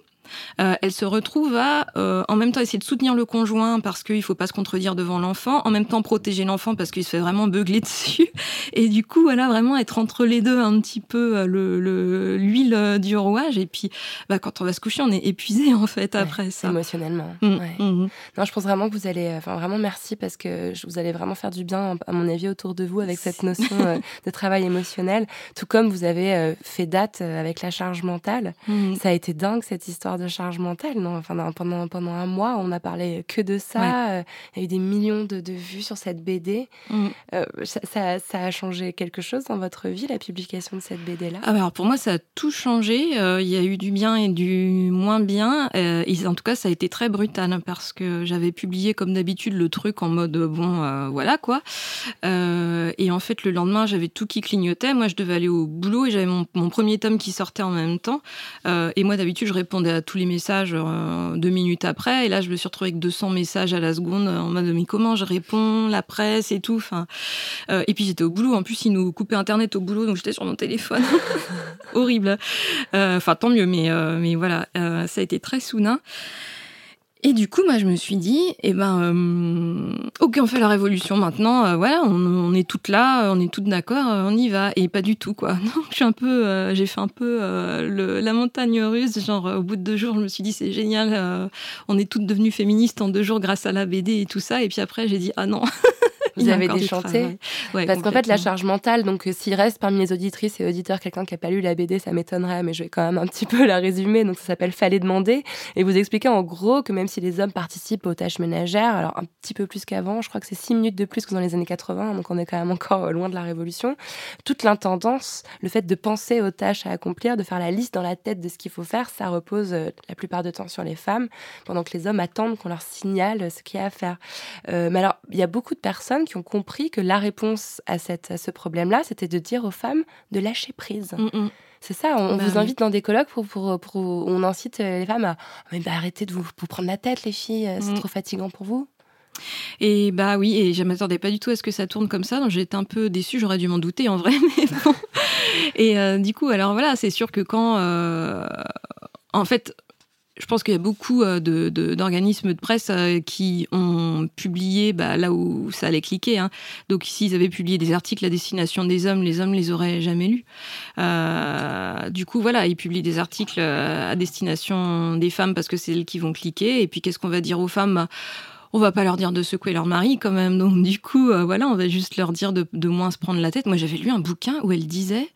[0.60, 4.02] Euh, elle se retrouve à, euh, en même temps, essayer de soutenir le conjoint parce
[4.02, 7.10] qu'il faut pas se contredire devant l'enfant, en même temps protéger l'enfant parce qu'il se
[7.10, 8.28] fait vraiment beugler dessus.
[8.72, 12.36] Et du coup, voilà, vraiment être entre les deux un petit peu euh, le le-
[12.36, 13.58] l'huile du rouage.
[13.58, 13.90] Et puis,
[14.28, 16.68] bah, quand on va se coucher, on est épuisé en fait après ça.
[16.68, 17.34] Émotionnellement.
[17.42, 17.76] Mm, ouais.
[17.78, 18.08] mm.
[18.38, 21.34] Non, je pense vraiment que vous allez, enfin vraiment merci parce que vous allez vraiment
[21.34, 24.64] faire du bien, à mon avis, autour de vous avec cette notion euh, de travail
[24.64, 25.26] émotionnel.
[25.54, 28.54] Tout comme vous avez fait date avec la charge mentale.
[29.00, 30.98] Ça a été dingue cette histoire de charge mentale.
[30.98, 31.16] Non?
[31.16, 34.10] Enfin, pendant, pendant un mois, on a parlé que de ça.
[34.10, 34.22] Euh,
[34.54, 36.68] il y a eu des millions de, de vues sur cette BD.
[36.90, 37.06] Mm.
[37.34, 41.38] Euh, ça, ça, a changé quelque chose dans votre vie, la publication de cette BD-là
[41.42, 43.18] ah bah Alors pour moi, ça a tout changé.
[43.18, 45.68] Euh, il y a eu du bien et du moins bien.
[45.74, 49.68] en tout cas, ça a été très brutal parce que j'avais publié comme d'habitude le
[49.68, 51.62] truc en mode bon, voilà quoi.
[52.24, 54.94] et en fait, le lendemain, j'avais tout qui clignotait.
[54.94, 57.70] Moi, je devais aller au boulot et j'avais mon, mon, premier tome qui sortait en
[57.70, 58.22] même temps.
[58.64, 60.74] et moi, d'habitude, je répondais à tous les messages
[61.36, 62.26] deux minutes après.
[62.26, 64.84] Et là, je me suis retrouvée avec 200 messages à la seconde en mode mais
[64.84, 66.76] comment je réponds, la presse et tout.
[66.76, 67.06] Enfin,
[67.70, 68.54] euh, et puis j'étais au boulot.
[68.54, 71.02] En plus, ils nous coupaient internet au boulot, donc j'étais sur mon téléphone.
[71.94, 72.38] Horrible.
[72.94, 76.00] Euh, enfin, tant mieux, mais euh, mais voilà, ça a été très soudain.
[77.28, 80.68] Et du coup, moi, je me suis dit, eh ben, euh, ok, on fait la
[80.68, 81.66] révolution maintenant.
[81.66, 84.70] Euh, on, est toutes là, on est toutes d'accord, euh, on y va.
[84.76, 85.54] Et pas du tout, quoi.
[85.64, 89.18] Non, je suis un peu, j'ai fait un peu la montagne russe.
[89.18, 91.50] Genre, au bout de deux jours, je me suis dit, c'est génial,
[91.88, 94.62] on est toutes devenues féministes en deux jours grâce à la BD et tout ça.
[94.62, 95.62] Et puis après, j'ai dit, ah non.
[96.36, 97.38] Vous avez déchanté
[97.72, 101.24] Parce qu'en fait, la charge mentale, donc s'il reste parmi les auditrices et auditeurs quelqu'un
[101.24, 103.46] qui n'a pas lu la BD, ça m'étonnerait, mais je vais quand même un petit
[103.46, 104.24] peu la résumer.
[104.24, 105.44] Donc ça s'appelle Fallait demander.
[105.76, 109.18] Et vous expliquez en gros que même si les hommes participent aux tâches ménagères, alors
[109.18, 111.40] un petit peu plus qu'avant, je crois que c'est six minutes de plus que dans
[111.40, 113.96] les années 80, donc on est quand même encore loin de la révolution,
[114.44, 118.02] toute l'intendance, le fait de penser aux tâches à accomplir, de faire la liste dans
[118.02, 120.84] la tête de ce qu'il faut faire, ça repose euh, la plupart du temps sur
[120.84, 121.28] les femmes,
[121.64, 124.18] pendant que les hommes attendent qu'on leur signale ce qu'il y a à faire.
[124.68, 127.80] Euh, mais alors, il y a beaucoup de personnes qui ont compris que la réponse
[127.86, 131.14] à, cette, à ce problème-là, c'était de dire aux femmes de lâcher prise.
[131.16, 131.50] Mm, mm.
[131.80, 135.06] C'est ça, on bah vous invite dans des colloques pour, pour, pour, on incite les
[135.06, 135.36] femmes à
[135.72, 137.94] mais bah, arrêtez de vous, prendre la tête, les filles, c'est mm.
[137.94, 138.88] trop fatigant pour vous.
[139.80, 142.24] Et bah oui, et je m'attendais pas du tout à ce que ça tourne comme
[142.24, 144.94] ça, donc j'étais un peu déçue, j'aurais dû m'en douter en vrai, mais bon.
[145.74, 147.76] Et euh, du coup, alors voilà, c'est sûr que quand.
[147.78, 148.46] Euh,
[149.32, 149.76] en fait,
[150.38, 155.16] je pense qu'il y a beaucoup euh, d'organismes de, presse euh, qui ont publié bah,
[155.16, 156.38] là où ça allait cliquer.
[156.38, 156.50] Hein.
[156.88, 160.28] Donc s'ils avaient publié des articles à destination des hommes, les hommes les auraient jamais
[160.28, 160.44] lus.
[160.98, 165.92] Euh, du coup, voilà, ils publient des articles à destination des femmes parce que c'est
[165.92, 166.82] elles qui vont cliquer.
[166.82, 167.94] Et puis qu'est-ce qu'on va dire aux femmes?
[167.94, 168.08] Bah,
[168.72, 170.58] on va pas leur dire de secouer leur mari quand même.
[170.58, 173.50] Donc du coup, voilà, on va juste leur dire de, de moins se prendre la
[173.50, 173.64] tête.
[173.64, 175.28] Moi, j'avais lu un bouquin où elle disait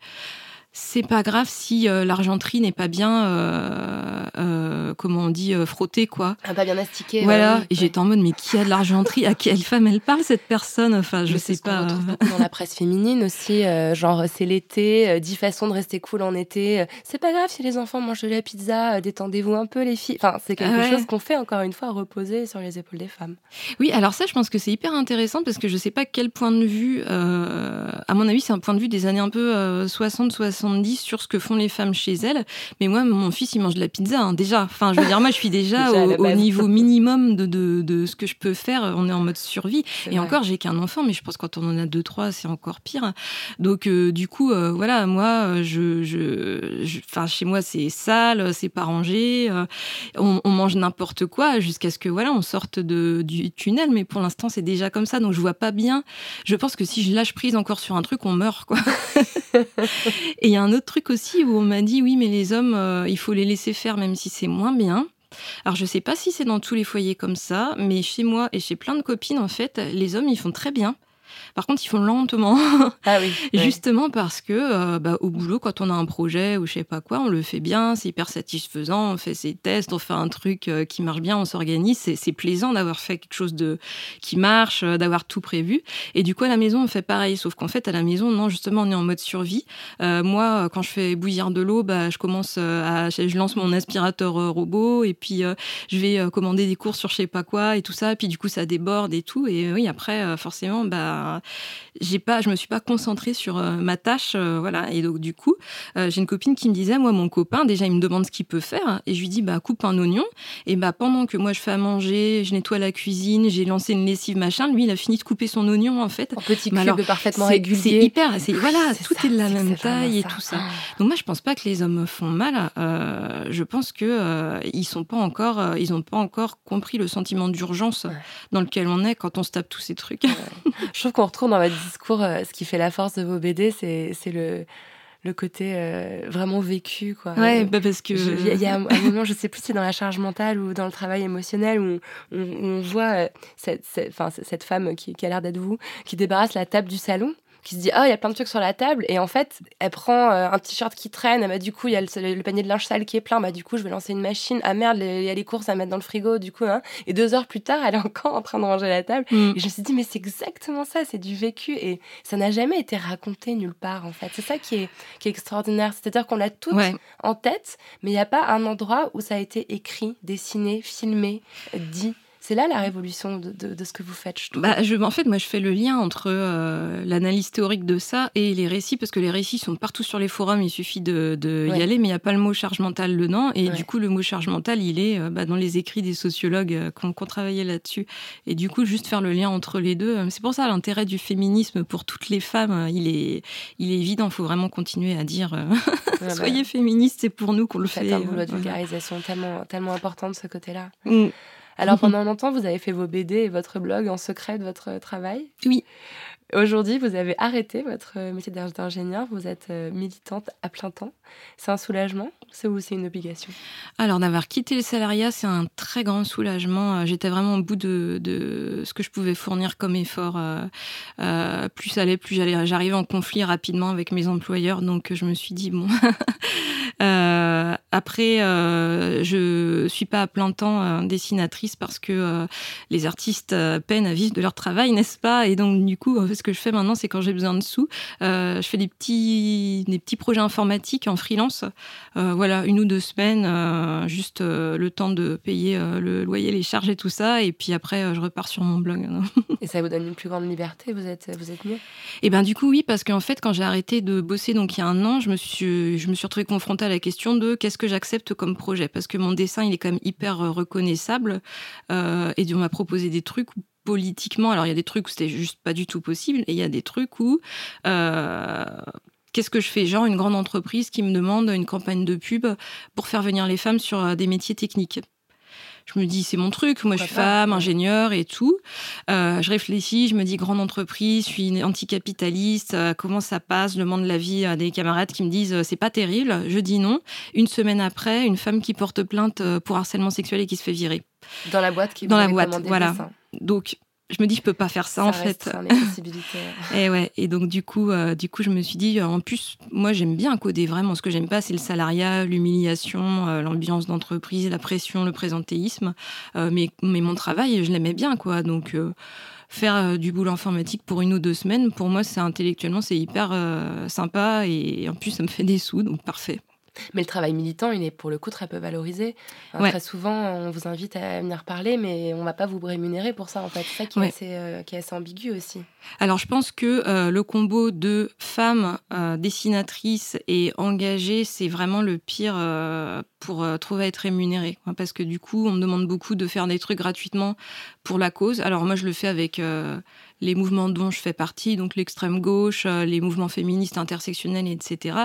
[0.73, 6.07] c'est pas grave si euh, l'argenterie n'est pas bien, euh, euh, comment on dit, frottée,
[6.07, 6.37] quoi.
[6.45, 7.23] Ah, pas bien astiquée.
[7.23, 7.61] Voilà.
[7.69, 9.25] et j'étais en mode, mais qui a de l'argenterie?
[9.25, 10.95] À quelle femme elle parle, cette personne?
[10.95, 11.87] Enfin, je sais pas.
[12.31, 13.63] dans la presse féminine aussi,
[13.93, 16.85] genre, c'est l'été, dix façons de rester cool en été.
[17.03, 20.17] C'est pas grave si les enfants mangent de la pizza, détendez-vous un peu, les filles.
[20.21, 23.35] Enfin, c'est quelque chose qu'on fait, encore une fois, reposer sur les épaules des femmes.
[23.79, 26.29] Oui, alors ça, je pense que c'est hyper intéressant parce que je sais pas quel
[26.29, 29.85] point de vue, à mon avis, c'est un point de vue des années un peu
[29.85, 30.60] 60-60
[30.95, 32.45] sur ce que font les femmes chez elles.
[32.79, 34.63] Mais moi, mon fils, il mange de la pizza, hein, déjà.
[34.63, 38.25] Enfin, je veux dire, moi, je suis déjà, au, niveau minimum de, de, ce que
[38.25, 38.93] je peux faire.
[38.95, 39.83] On est en mode survie.
[40.09, 42.31] Et encore, j'ai qu'un enfant, mais je pense que quand on en a deux, trois,
[42.31, 43.13] c'est encore pire.
[43.59, 48.69] Donc, euh, du coup, euh, voilà, moi, je, je, enfin, chez moi, c'est sale, c'est
[48.69, 49.49] pas rangé.
[49.49, 49.65] Euh,
[50.17, 53.89] on, mange n'importe quoi jusqu'à ce que, voilà, on sorte de, du tunnel.
[53.91, 55.19] Mais pour l'instant, c'est déjà comme ça.
[55.19, 56.03] Donc, je vois pas bien.
[56.45, 58.77] Je pense que si je lâche prise encore sur un truc, on meurt, quoi.
[60.41, 62.51] Et il y a un autre truc aussi où on m'a dit oui, mais les
[62.51, 65.07] hommes, euh, il faut les laisser faire même si c'est moins bien.
[65.63, 68.49] Alors je sais pas si c'est dans tous les foyers comme ça, mais chez moi
[68.51, 70.97] et chez plein de copines en fait, les hommes ils font très bien.
[71.55, 72.57] Par contre, ils font lentement.
[73.03, 73.31] Ah oui.
[73.53, 76.83] Justement parce que euh, bah, au boulot, quand on a un projet ou je sais
[76.83, 80.13] pas quoi, on le fait bien, c'est hyper satisfaisant, on fait ses tests, on fait
[80.13, 81.97] un truc euh, qui marche bien, on s'organise.
[81.97, 83.79] C'est plaisant d'avoir fait quelque chose de
[84.21, 85.81] qui marche, euh, d'avoir tout prévu.
[86.15, 87.37] Et du coup, à la maison, on fait pareil.
[87.37, 89.65] Sauf qu'en fait, à la maison, non, justement, on est en mode survie.
[89.99, 94.33] moi, quand je fais bouillir de l'eau, bah, je commence à, je lance mon aspirateur
[94.33, 95.43] robot et puis
[95.89, 98.13] je vais commander des courses sur je sais pas quoi et tout ça.
[98.13, 99.47] Et puis du coup, ça déborde et tout.
[99.47, 101.20] Et oui, après, forcément, bah
[101.99, 104.91] j'ai pas, je me suis pas concentrée sur euh, ma tâche, euh, voilà.
[104.91, 105.55] Et donc du coup,
[105.97, 108.31] euh, j'ai une copine qui me disait, moi mon copain, déjà il me demande ce
[108.31, 110.23] qu'il peut faire, et je lui dis, bah coupe un oignon,
[110.65, 113.93] et bah pendant que moi je fais à manger, je nettoie la cuisine, j'ai lancé
[113.93, 116.33] une lessive machin, lui il a fini de couper son oignon en fait.
[116.35, 117.77] En petits cubes parfaitement réguliers.
[117.77, 120.57] C'est hyper, c'est voilà, tout est de la même taille et tout ça.
[120.97, 122.71] Donc moi je pense pas que les hommes font mal.
[122.77, 128.07] je pense que ils sont pas encore, ils ont pas encore compris le sentiment d'urgence
[128.51, 130.23] dans lequel on est quand on se tape tous ces trucs.
[130.93, 133.39] je trouve qu'on retrouve dans votre discours euh, ce qui fait la force de vos
[133.39, 134.65] BD, c'est le
[135.23, 137.33] le côté euh, vraiment vécu quoi.
[137.33, 139.83] Ouais bah parce que il y, a un, moment je sais plus si c'est dans
[139.83, 141.99] la charge mentale ou dans le travail émotionnel où
[142.31, 146.55] on, voit euh, cette, cette, cette, femme qui, qui a l'air d'être vous qui débarrasse
[146.55, 148.59] la table du salon qui se dit ah il y a plein de trucs sur
[148.59, 149.05] la table.
[149.07, 151.47] Et en fait elle prend euh, un t-shirt qui traîne.
[151.47, 153.39] Bah du coup il y a le, panier de linge sale qui est plein.
[153.39, 154.59] Bah du coup je vais lancer une machine.
[154.63, 156.81] Ah merde il y a les courses à mettre dans le frigo du coup hein.
[157.07, 159.25] et deux heures plus tard elle est encore en train de ranger la table.
[159.31, 159.53] Mm.
[159.55, 161.73] et je me suis dit mais c'est exactement ça c'est du vécu.
[161.73, 164.29] Et ça n'a jamais été raconté nulle part en fait.
[164.33, 164.89] C'est ça qui est
[165.19, 165.93] qui est extraordinaire.
[165.93, 166.77] C'est-à-dire qu'on l'a tout
[167.23, 170.81] en tête mais il n'y a pas un endroit où ça a été écrit dessiné
[170.81, 171.41] filmé
[171.73, 175.25] dit c'est là la révolution de, ce que vous faites, je Bah, je, en fait,
[175.25, 179.11] moi, je fais le lien entre euh, l'analyse théorique de ça et les récits, parce
[179.11, 181.37] que les récits sont partout sur les forums, il suffit de,
[181.67, 183.51] y aller, mais il n'y a pas le mot charge mentale dedans.
[183.53, 186.15] Et du coup, le mot charge mentale, il est euh, bah, dans les écrits des
[186.15, 188.07] sociologues euh, qui ont, travaillé là-dessus.
[188.47, 191.19] Et du coup, juste faire le lien entre les deux, c'est pour ça l'intérêt du
[191.19, 193.43] féminisme pour toutes les femmes, il est,
[193.77, 194.25] il est évident.
[194.25, 195.55] Il faut vraiment continuer à dire
[196.35, 198.07] soyez féministes, c'est pour nous qu'on le fait.
[198.07, 200.89] C'est un boulot de vulgarisation tellement, tellement important de ce côté-là.
[201.05, 201.27] Mm.
[201.81, 204.99] Alors pendant longtemps, vous avez fait vos BD et votre blog en secret de votre
[204.99, 205.47] travail.
[205.65, 205.83] Oui.
[206.53, 211.13] Aujourd'hui, vous avez arrêté votre métier d'ingénieur, vous êtes euh, militante à plein temps.
[211.55, 212.29] C'est un soulagement
[212.65, 213.53] ou c'est une obligation?
[213.97, 216.97] Alors, d'avoir quitté le salariat, c'est un très grand soulagement.
[216.97, 220.37] Euh, j'étais vraiment au bout de, ce que je pouvais fournir comme effort.
[220.37, 224.81] Euh, plus ça allait, plus j'arrivais en conflit rapidement avec mes employeurs.
[224.81, 225.87] Donc, je me suis dit, bon.
[227.91, 228.39] après,
[229.23, 232.47] je suis pas à plein temps dessinatrice parce que
[232.89, 233.55] les artistes
[233.87, 235.47] peinent à vivre de leur travail, n'est-ce pas?
[235.47, 237.87] Et donc, du coup, ce que je fais maintenant, c'est quand j'ai besoin de sous,
[238.21, 241.65] euh, je fais des petits, des petits projets informatiques en freelance.
[242.17, 246.63] Euh, voilà, une ou deux semaines, euh, juste le temps de payer le loyer, les
[246.63, 247.41] charges et tout ça.
[247.41, 249.07] Et puis après, je repars sur mon blog.
[249.61, 250.93] et ça vous donne une plus grande liberté?
[250.93, 251.75] Vous êtes, vous êtes mieux?
[251.75, 251.79] Et
[252.23, 254.81] eh ben du coup, oui, parce qu'en fait, quand j'ai arrêté de bosser, donc il
[254.81, 257.35] y a un an, je me suis, je me suis retrouvée confrontée à la question
[257.35, 258.87] de qu'est-ce que j'accepte comme projet?
[258.87, 261.41] Parce que mon dessin, il est quand même hyper reconnaissable.
[261.89, 263.49] et on m'a proposé des trucs
[263.83, 266.51] politiquement, alors il y a des trucs où c'était juste pas du tout possible, et
[266.51, 267.39] il y a des trucs où
[267.87, 268.65] euh,
[269.33, 269.85] qu'est-ce que je fais?
[269.85, 272.47] Genre une grande entreprise qui me demande une campagne de pub
[272.95, 275.01] pour faire venir les femmes sur euh, des métiers techniques.
[275.85, 278.57] Je me dis, c'est mon truc, moi je suis femme, ingénieure et tout.
[279.09, 283.79] Euh, je réfléchis, je me dis, grande entreprise, je suis anticapitaliste, comment ça passe Je
[283.79, 286.43] demande l'avis à des camarades qui me disent, c'est pas terrible.
[286.47, 286.99] Je dis non.
[287.33, 290.71] Une semaine après, une femme qui porte plainte pour harcèlement sexuel et qui se fait
[290.71, 291.03] virer.
[291.51, 292.95] Dans la boîte qui Dans la boîte, voilà.
[293.39, 293.77] Donc,
[294.11, 295.49] je me dis je peux pas faire ça, en fait.
[296.75, 297.11] et ouais.
[297.17, 299.93] Et donc du coup, euh, du coup, je me suis dit euh, en plus, moi
[299.93, 300.95] j'aime bien coder vraiment.
[300.95, 305.93] Ce que j'aime pas, c'est le salariat, l'humiliation, euh, l'ambiance d'entreprise, la pression, le présentéisme.
[306.35, 308.43] mais mais mon travail, je l'aimais bien quoi.
[308.43, 308.75] Donc
[309.49, 313.33] faire du boulot informatique pour une ou deux semaines, pour moi, c'est intellectuellement, c'est hyper
[313.87, 316.39] sympa et en plus, ça me fait des sous, donc parfait.
[316.93, 319.15] Mais le travail militant, il est pour le coup très peu valorisé.
[319.53, 323.29] Très souvent, on vous invite à venir parler, mais on va pas vous rémunérer pour
[323.29, 323.41] ça.
[323.41, 325.61] En fait, c'est ça qui, est assez, euh, qui est assez ambigu aussi.
[325.99, 331.81] Alors, je pense que euh, le combo de femmes euh, dessinatrices et engagées, c'est vraiment
[331.81, 332.35] le pire
[333.19, 334.57] pour trouver à être rémunérée.
[334.77, 337.35] Parce que du coup, on me demande beaucoup de faire des trucs gratuitement
[337.83, 338.41] pour la cause.
[338.41, 339.41] Alors, moi, je le fais avec
[340.21, 344.99] les mouvements dont je fais partie, donc l'extrême gauche, euh, les mouvements féministes intersectionnels, etc.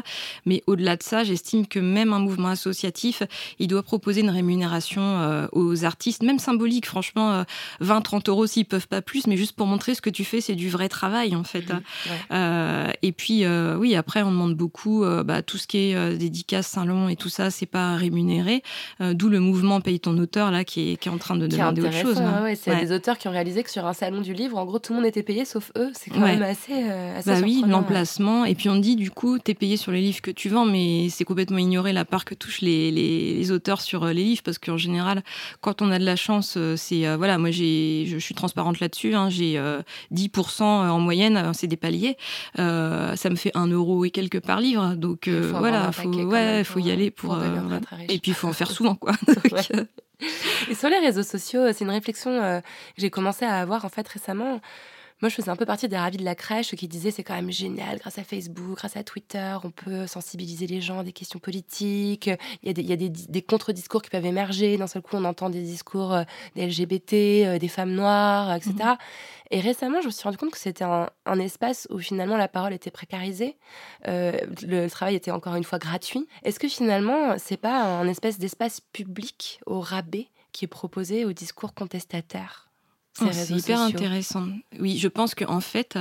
[0.45, 3.23] Mais au-delà de ça, j'estime que même un mouvement associatif,
[3.59, 7.45] il doit proposer une rémunération euh, aux artistes, même symbolique, franchement,
[7.81, 10.25] 20, euh, 30 euros s'ils peuvent pas plus, mais juste pour montrer ce que tu
[10.25, 11.73] fais, c'est du vrai travail en fait.
[13.03, 17.17] et puis, oui, après, on demande beaucoup bah, tout ce qui est dédicace, salon et
[17.17, 18.63] tout ça, c'est pas rémunéré.
[19.01, 21.83] D'où le mouvement Paye ton auteur là qui est, qui est en train de demander
[21.83, 22.21] autre chose.
[22.43, 24.79] Ouais, c'est des auteurs qui ont réalisé que sur un salon du livre, en gros,
[24.79, 25.91] tout le monde était payé sauf eux.
[25.95, 28.45] C'est quand même assez, euh, bah oui, l'emplacement.
[28.45, 30.65] Et puis on dit du coup, tu es payé sur les livres que tu vends,
[30.65, 34.43] mais c'est complètement ignoré la part que touchent les, les, auteurs sur euh, les livres,
[34.45, 35.23] parce qu'en général,
[35.61, 39.15] quand on a de la chance, euh, c'est voilà, moi j'ai, je suis transparente là-dessus.
[39.15, 39.61] Hein, j'ai
[40.13, 42.17] 10% en moyenne, c'est des paliers.
[42.57, 44.95] ça me fait un euro et quelques par livre.
[44.95, 47.39] Donc voilà, faut, ouais, faut y aller pour.
[48.09, 49.13] et puis il faut en faire souvent, quoi.
[50.71, 52.63] Et sur les réseaux sociaux, c'est une réflexion que
[52.97, 54.61] j'ai commencé à avoir en fait récemment.
[55.23, 57.35] Moi, je faisais un peu partie des ravis de la crèche qui disaient c'est quand
[57.35, 61.13] même génial, grâce à Facebook, grâce à Twitter, on peut sensibiliser les gens à des
[61.13, 62.29] questions politiques.
[62.63, 64.77] Il y a des, il y a des, des contre-discours qui peuvent émerger.
[64.77, 68.75] D'un seul coup, on entend des discours euh, des LGBT, euh, des femmes noires, etc.
[68.75, 68.97] Mmh.
[69.53, 72.49] Et récemment, je me suis rendu compte que c'était un, un, espace où finalement la
[72.49, 73.57] parole était précarisée,
[74.09, 76.27] euh, le travail était encore une fois gratuit.
[76.43, 81.33] Est-ce que finalement, c'est pas un espèce d'espace public au rabais qui est proposé au
[81.33, 82.66] discours contestataire Oh,
[83.17, 84.49] c'est hyper intéressant.
[84.79, 85.99] Oui, je pense qu'en fait,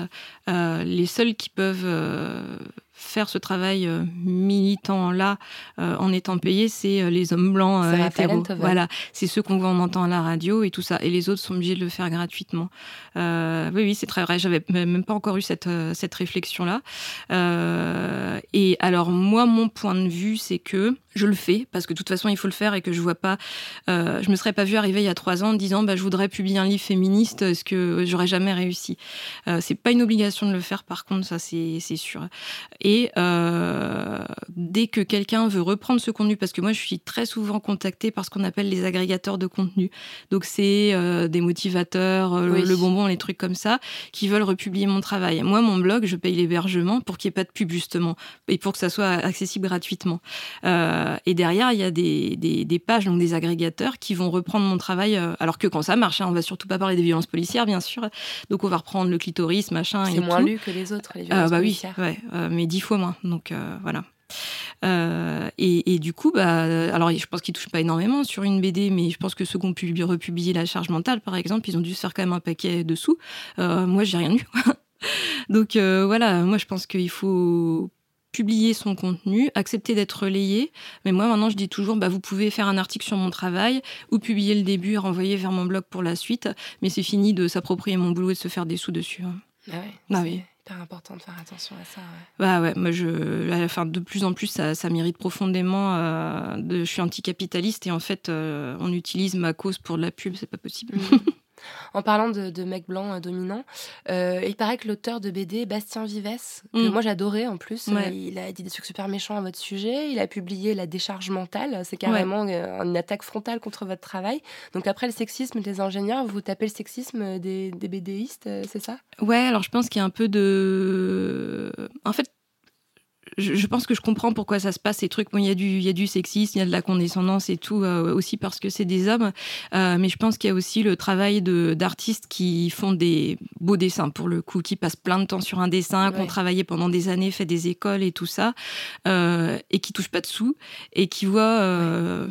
[0.49, 2.57] euh, les seuls qui peuvent euh,
[2.95, 5.37] faire ce travail euh, militant là
[5.79, 8.43] euh, en étant payé, c'est euh, les hommes blancs hétéros.
[8.57, 10.97] Voilà, c'est ceux qu'on voit, on entend à la radio et tout ça.
[11.01, 12.69] Et les autres sont obligés de le faire gratuitement.
[13.15, 14.39] oui, oui, c'est très vrai.
[14.39, 16.81] J'avais même pas encore eu cette, cette réflexion là.
[18.53, 21.97] et alors moi, mon point de vue, c'est que je le fais parce que de
[21.97, 23.37] toute façon il faut le faire et que je vois pas
[23.89, 25.95] euh, je me serais pas vue arriver il y a trois ans en disant bah
[25.95, 28.97] je voudrais publier un livre féministe est-ce que j'aurais jamais réussi
[29.47, 32.27] euh, c'est pas une obligation de le faire par contre ça c'est sûr
[32.85, 34.23] et euh,
[34.55, 38.11] dès que quelqu'un veut reprendre ce contenu parce que moi je suis très souvent contactée
[38.11, 39.91] par ce qu'on appelle les agrégateurs de contenu
[40.31, 43.79] donc c'est euh, des motivateurs le bonbon les trucs comme ça
[44.13, 47.41] qui veulent republier mon travail moi mon blog je paye l'hébergement pour qu'il n'y ait
[47.41, 48.15] pas de pub justement
[48.47, 50.21] et pour que ça soit accessible gratuitement
[50.63, 54.29] euh, euh, et derrière, il y a des, des, pages, donc des agrégateurs, qui vont
[54.29, 55.17] reprendre mon travail.
[55.17, 57.65] Euh, alors que quand ça marche, hein, on va surtout pas parler des violences policières,
[57.65, 58.07] bien sûr.
[58.49, 60.05] Donc on va reprendre le clitoris, machin.
[60.05, 61.95] C'est moins lu que les autres, les violences bah policières.
[61.97, 63.15] Oui, ouais, mais dix fois moins.
[63.23, 64.03] Donc voilà.
[65.57, 66.63] et, du coup, bah,
[66.93, 69.59] alors je pense qu'ils touchent pas énormément sur une BD, mais je pense que ceux
[69.59, 72.23] qui ont pu republier La Charge Mentale, par exemple, ils ont dû se faire quand
[72.23, 73.17] même un paquet dessous.
[73.59, 74.45] Euh, moi, j'ai rien eu.
[75.49, 77.91] Donc voilà, moi je pense qu'il faut
[78.35, 80.73] publier son contenu, accepter d'être relayé.
[81.05, 83.81] Mais moi, maintenant, je dis toujours, bah, vous pouvez faire un article sur mon travail
[84.11, 86.49] ou publier le début et renvoyer vers mon blog pour la suite.
[86.81, 89.23] Mais c'est fini de s'approprier mon boulot et de se faire des sous dessus.
[89.23, 89.35] Hein.
[89.71, 90.41] Ah ouais, ah oui.
[90.65, 92.01] Hyper important de faire attention à ça.
[92.39, 95.95] Bah ouais, moi, je, enfin, de plus en plus, ça, ça mérite profondément.
[95.95, 100.01] Euh, de, je suis anticapitaliste et en fait, euh, on utilise ma cause pour de
[100.01, 100.95] la pub, c'est pas possible.
[100.95, 101.17] Mm.
[101.93, 103.63] En parlant de, de mecs blancs euh, dominants,
[104.09, 106.91] euh, il paraît que l'auteur de BD, Bastien Vives, que mm.
[106.91, 110.11] moi j'adorais en plus, euh, il a dit des trucs super méchants à votre sujet,
[110.11, 114.41] il a publié La décharge mentale, c'est carrément une attaque frontale contre votre travail.
[114.73, 118.97] Donc après le sexisme des ingénieurs, vous tapez le sexisme des, des BDistes, c'est ça?
[119.21, 121.71] Ouais, alors je pense qu'il y a un peu de...
[122.03, 122.29] En fait,
[123.37, 125.31] je, pense que je comprends pourquoi ça se passe ces trucs.
[125.31, 126.81] Bon, il y a du, il y a du sexisme, il y a de la
[126.81, 129.31] condescendance et tout euh, aussi parce que c'est des hommes.
[129.73, 133.37] Euh, mais je pense qu'il y a aussi le travail de d'artistes qui font des
[133.59, 136.27] beaux dessins pour le coup, qui passent plein de temps sur un dessin, qui ont
[136.27, 138.53] travaillé pendant des années, fait des écoles et tout ça,
[139.07, 140.55] euh, et qui touchent pas de sous
[140.93, 141.61] et qui voient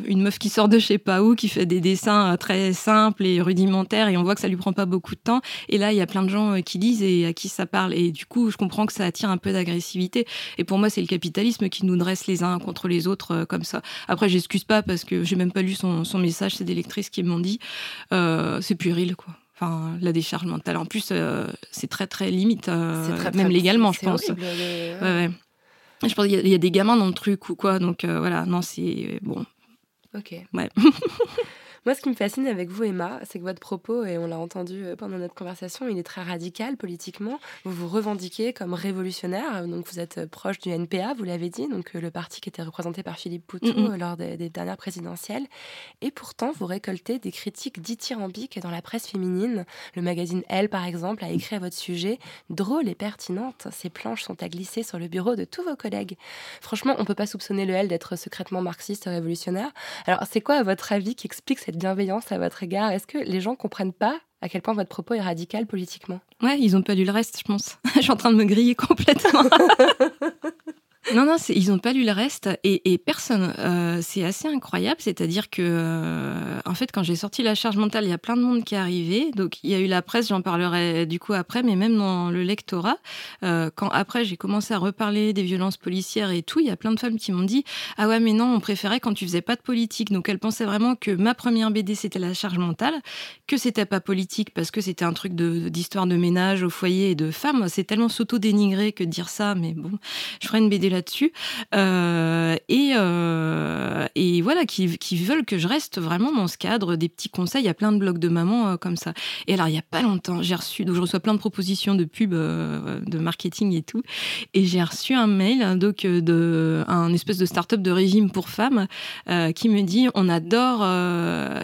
[0.05, 3.25] une meuf qui sort de je sais pas où, qui fait des dessins très simples
[3.25, 5.41] et rudimentaires et on voit que ça lui prend pas beaucoup de temps.
[5.69, 7.93] Et là, il y a plein de gens qui lisent et à qui ça parle.
[7.93, 10.25] Et du coup, je comprends que ça attire un peu d'agressivité.
[10.57, 13.45] Et pour moi, c'est le capitalisme qui nous dresse les uns contre les autres euh,
[13.45, 13.81] comme ça.
[14.07, 17.23] Après, j'excuse pas parce que j'ai même pas lu son, message, c'est des lectrices qui
[17.23, 17.59] m'ont dit.
[18.13, 19.35] Euh, c'est puéril, quoi.
[19.55, 20.77] Enfin, la décharge mentale.
[20.77, 24.27] En plus, euh, c'est très très limite, même légalement, je pense.
[24.27, 25.29] Ouais,
[26.03, 28.45] Je pense qu'il y, y, a des gamins dans le truc ou quoi, donc voilà,
[28.45, 29.45] non, c'est bon.
[30.13, 30.35] Ok.
[30.53, 30.69] Ouais.
[31.85, 34.39] Moi, ce qui me fascine avec vous, Emma, c'est que votre propos, et on l'a
[34.39, 37.39] entendu euh, pendant notre conversation, il est très radical politiquement.
[37.63, 41.95] Vous vous revendiquez comme révolutionnaire, donc vous êtes proche du NPA, vous l'avez dit, donc
[41.95, 45.45] euh, le parti qui était représenté par Philippe Poutou euh, lors des, dernières présidentielles.
[46.01, 49.63] Et pourtant, vous récoltez des critiques dithyrambiques dans la presse féminine.
[49.93, 52.17] Le magazine Elle, par exemple, a écrit à votre sujet
[52.49, 53.67] drôle et pertinente.
[53.71, 56.17] Ces planches sont à glisser sur le bureau de tous vos collègues.
[56.61, 59.71] Franchement, on ne peut pas soupçonner le Elle d'être secrètement marxiste révolutionnaire.
[60.07, 62.91] Alors, c'est quoi, à votre avis, qui explique cette bienveillance à votre égard.
[62.91, 66.19] Est-ce que les gens comprennent pas à quel point votre propos est radical politiquement?
[66.41, 67.77] Ouais, ils ont pas lu le reste, je pense.
[67.95, 69.43] je suis en train de me griller complètement.
[71.13, 73.53] Non, non, ils n'ont pas lu le reste et, personne.
[73.59, 74.99] Euh, c'est assez incroyable.
[74.99, 78.35] C'est-à-dire que, euh, en fait, quand j'ai sorti la charge mentale, il y a plein
[78.35, 79.29] de monde qui est arrivé.
[79.35, 82.31] Donc, il y a eu la presse, j'en parlerai du coup après, mais même dans
[82.31, 82.97] le lectorat,
[83.43, 86.75] euh, quand après j'ai commencé à reparler des violences policières et tout, il y a
[86.75, 87.65] plein de femmes qui m'ont dit
[87.97, 90.11] Ah ouais, mais non, on préférait quand tu faisais pas de politique.
[90.11, 92.95] Donc, elles pensaient vraiment que ma première BD, c'était la charge mentale,
[93.45, 97.15] que c'était pas politique parce que c'était un truc d'histoire de, ménage au foyer et
[97.15, 97.67] de femmes.
[97.67, 99.91] C'est tellement s'auto-dénigrer que de dire ça, mais bon,
[100.41, 101.31] je ferai une BD là-dessus.
[101.75, 106.95] Euh, et, euh, et voilà, qui, qui, veulent que je reste vraiment dans ce cadre,
[106.95, 107.63] des petits conseils.
[107.63, 109.13] Il y a plein de blogs de maman euh, comme ça.
[109.47, 111.95] Et alors, il n'y a pas longtemps, j'ai reçu, donc je reçois plein de propositions
[111.95, 114.01] de pub, de marketing et tout.
[114.53, 118.87] Et j'ai reçu un mail donc, de un espèce de start-up de régime pour femmes
[119.55, 120.81] qui me dit On adore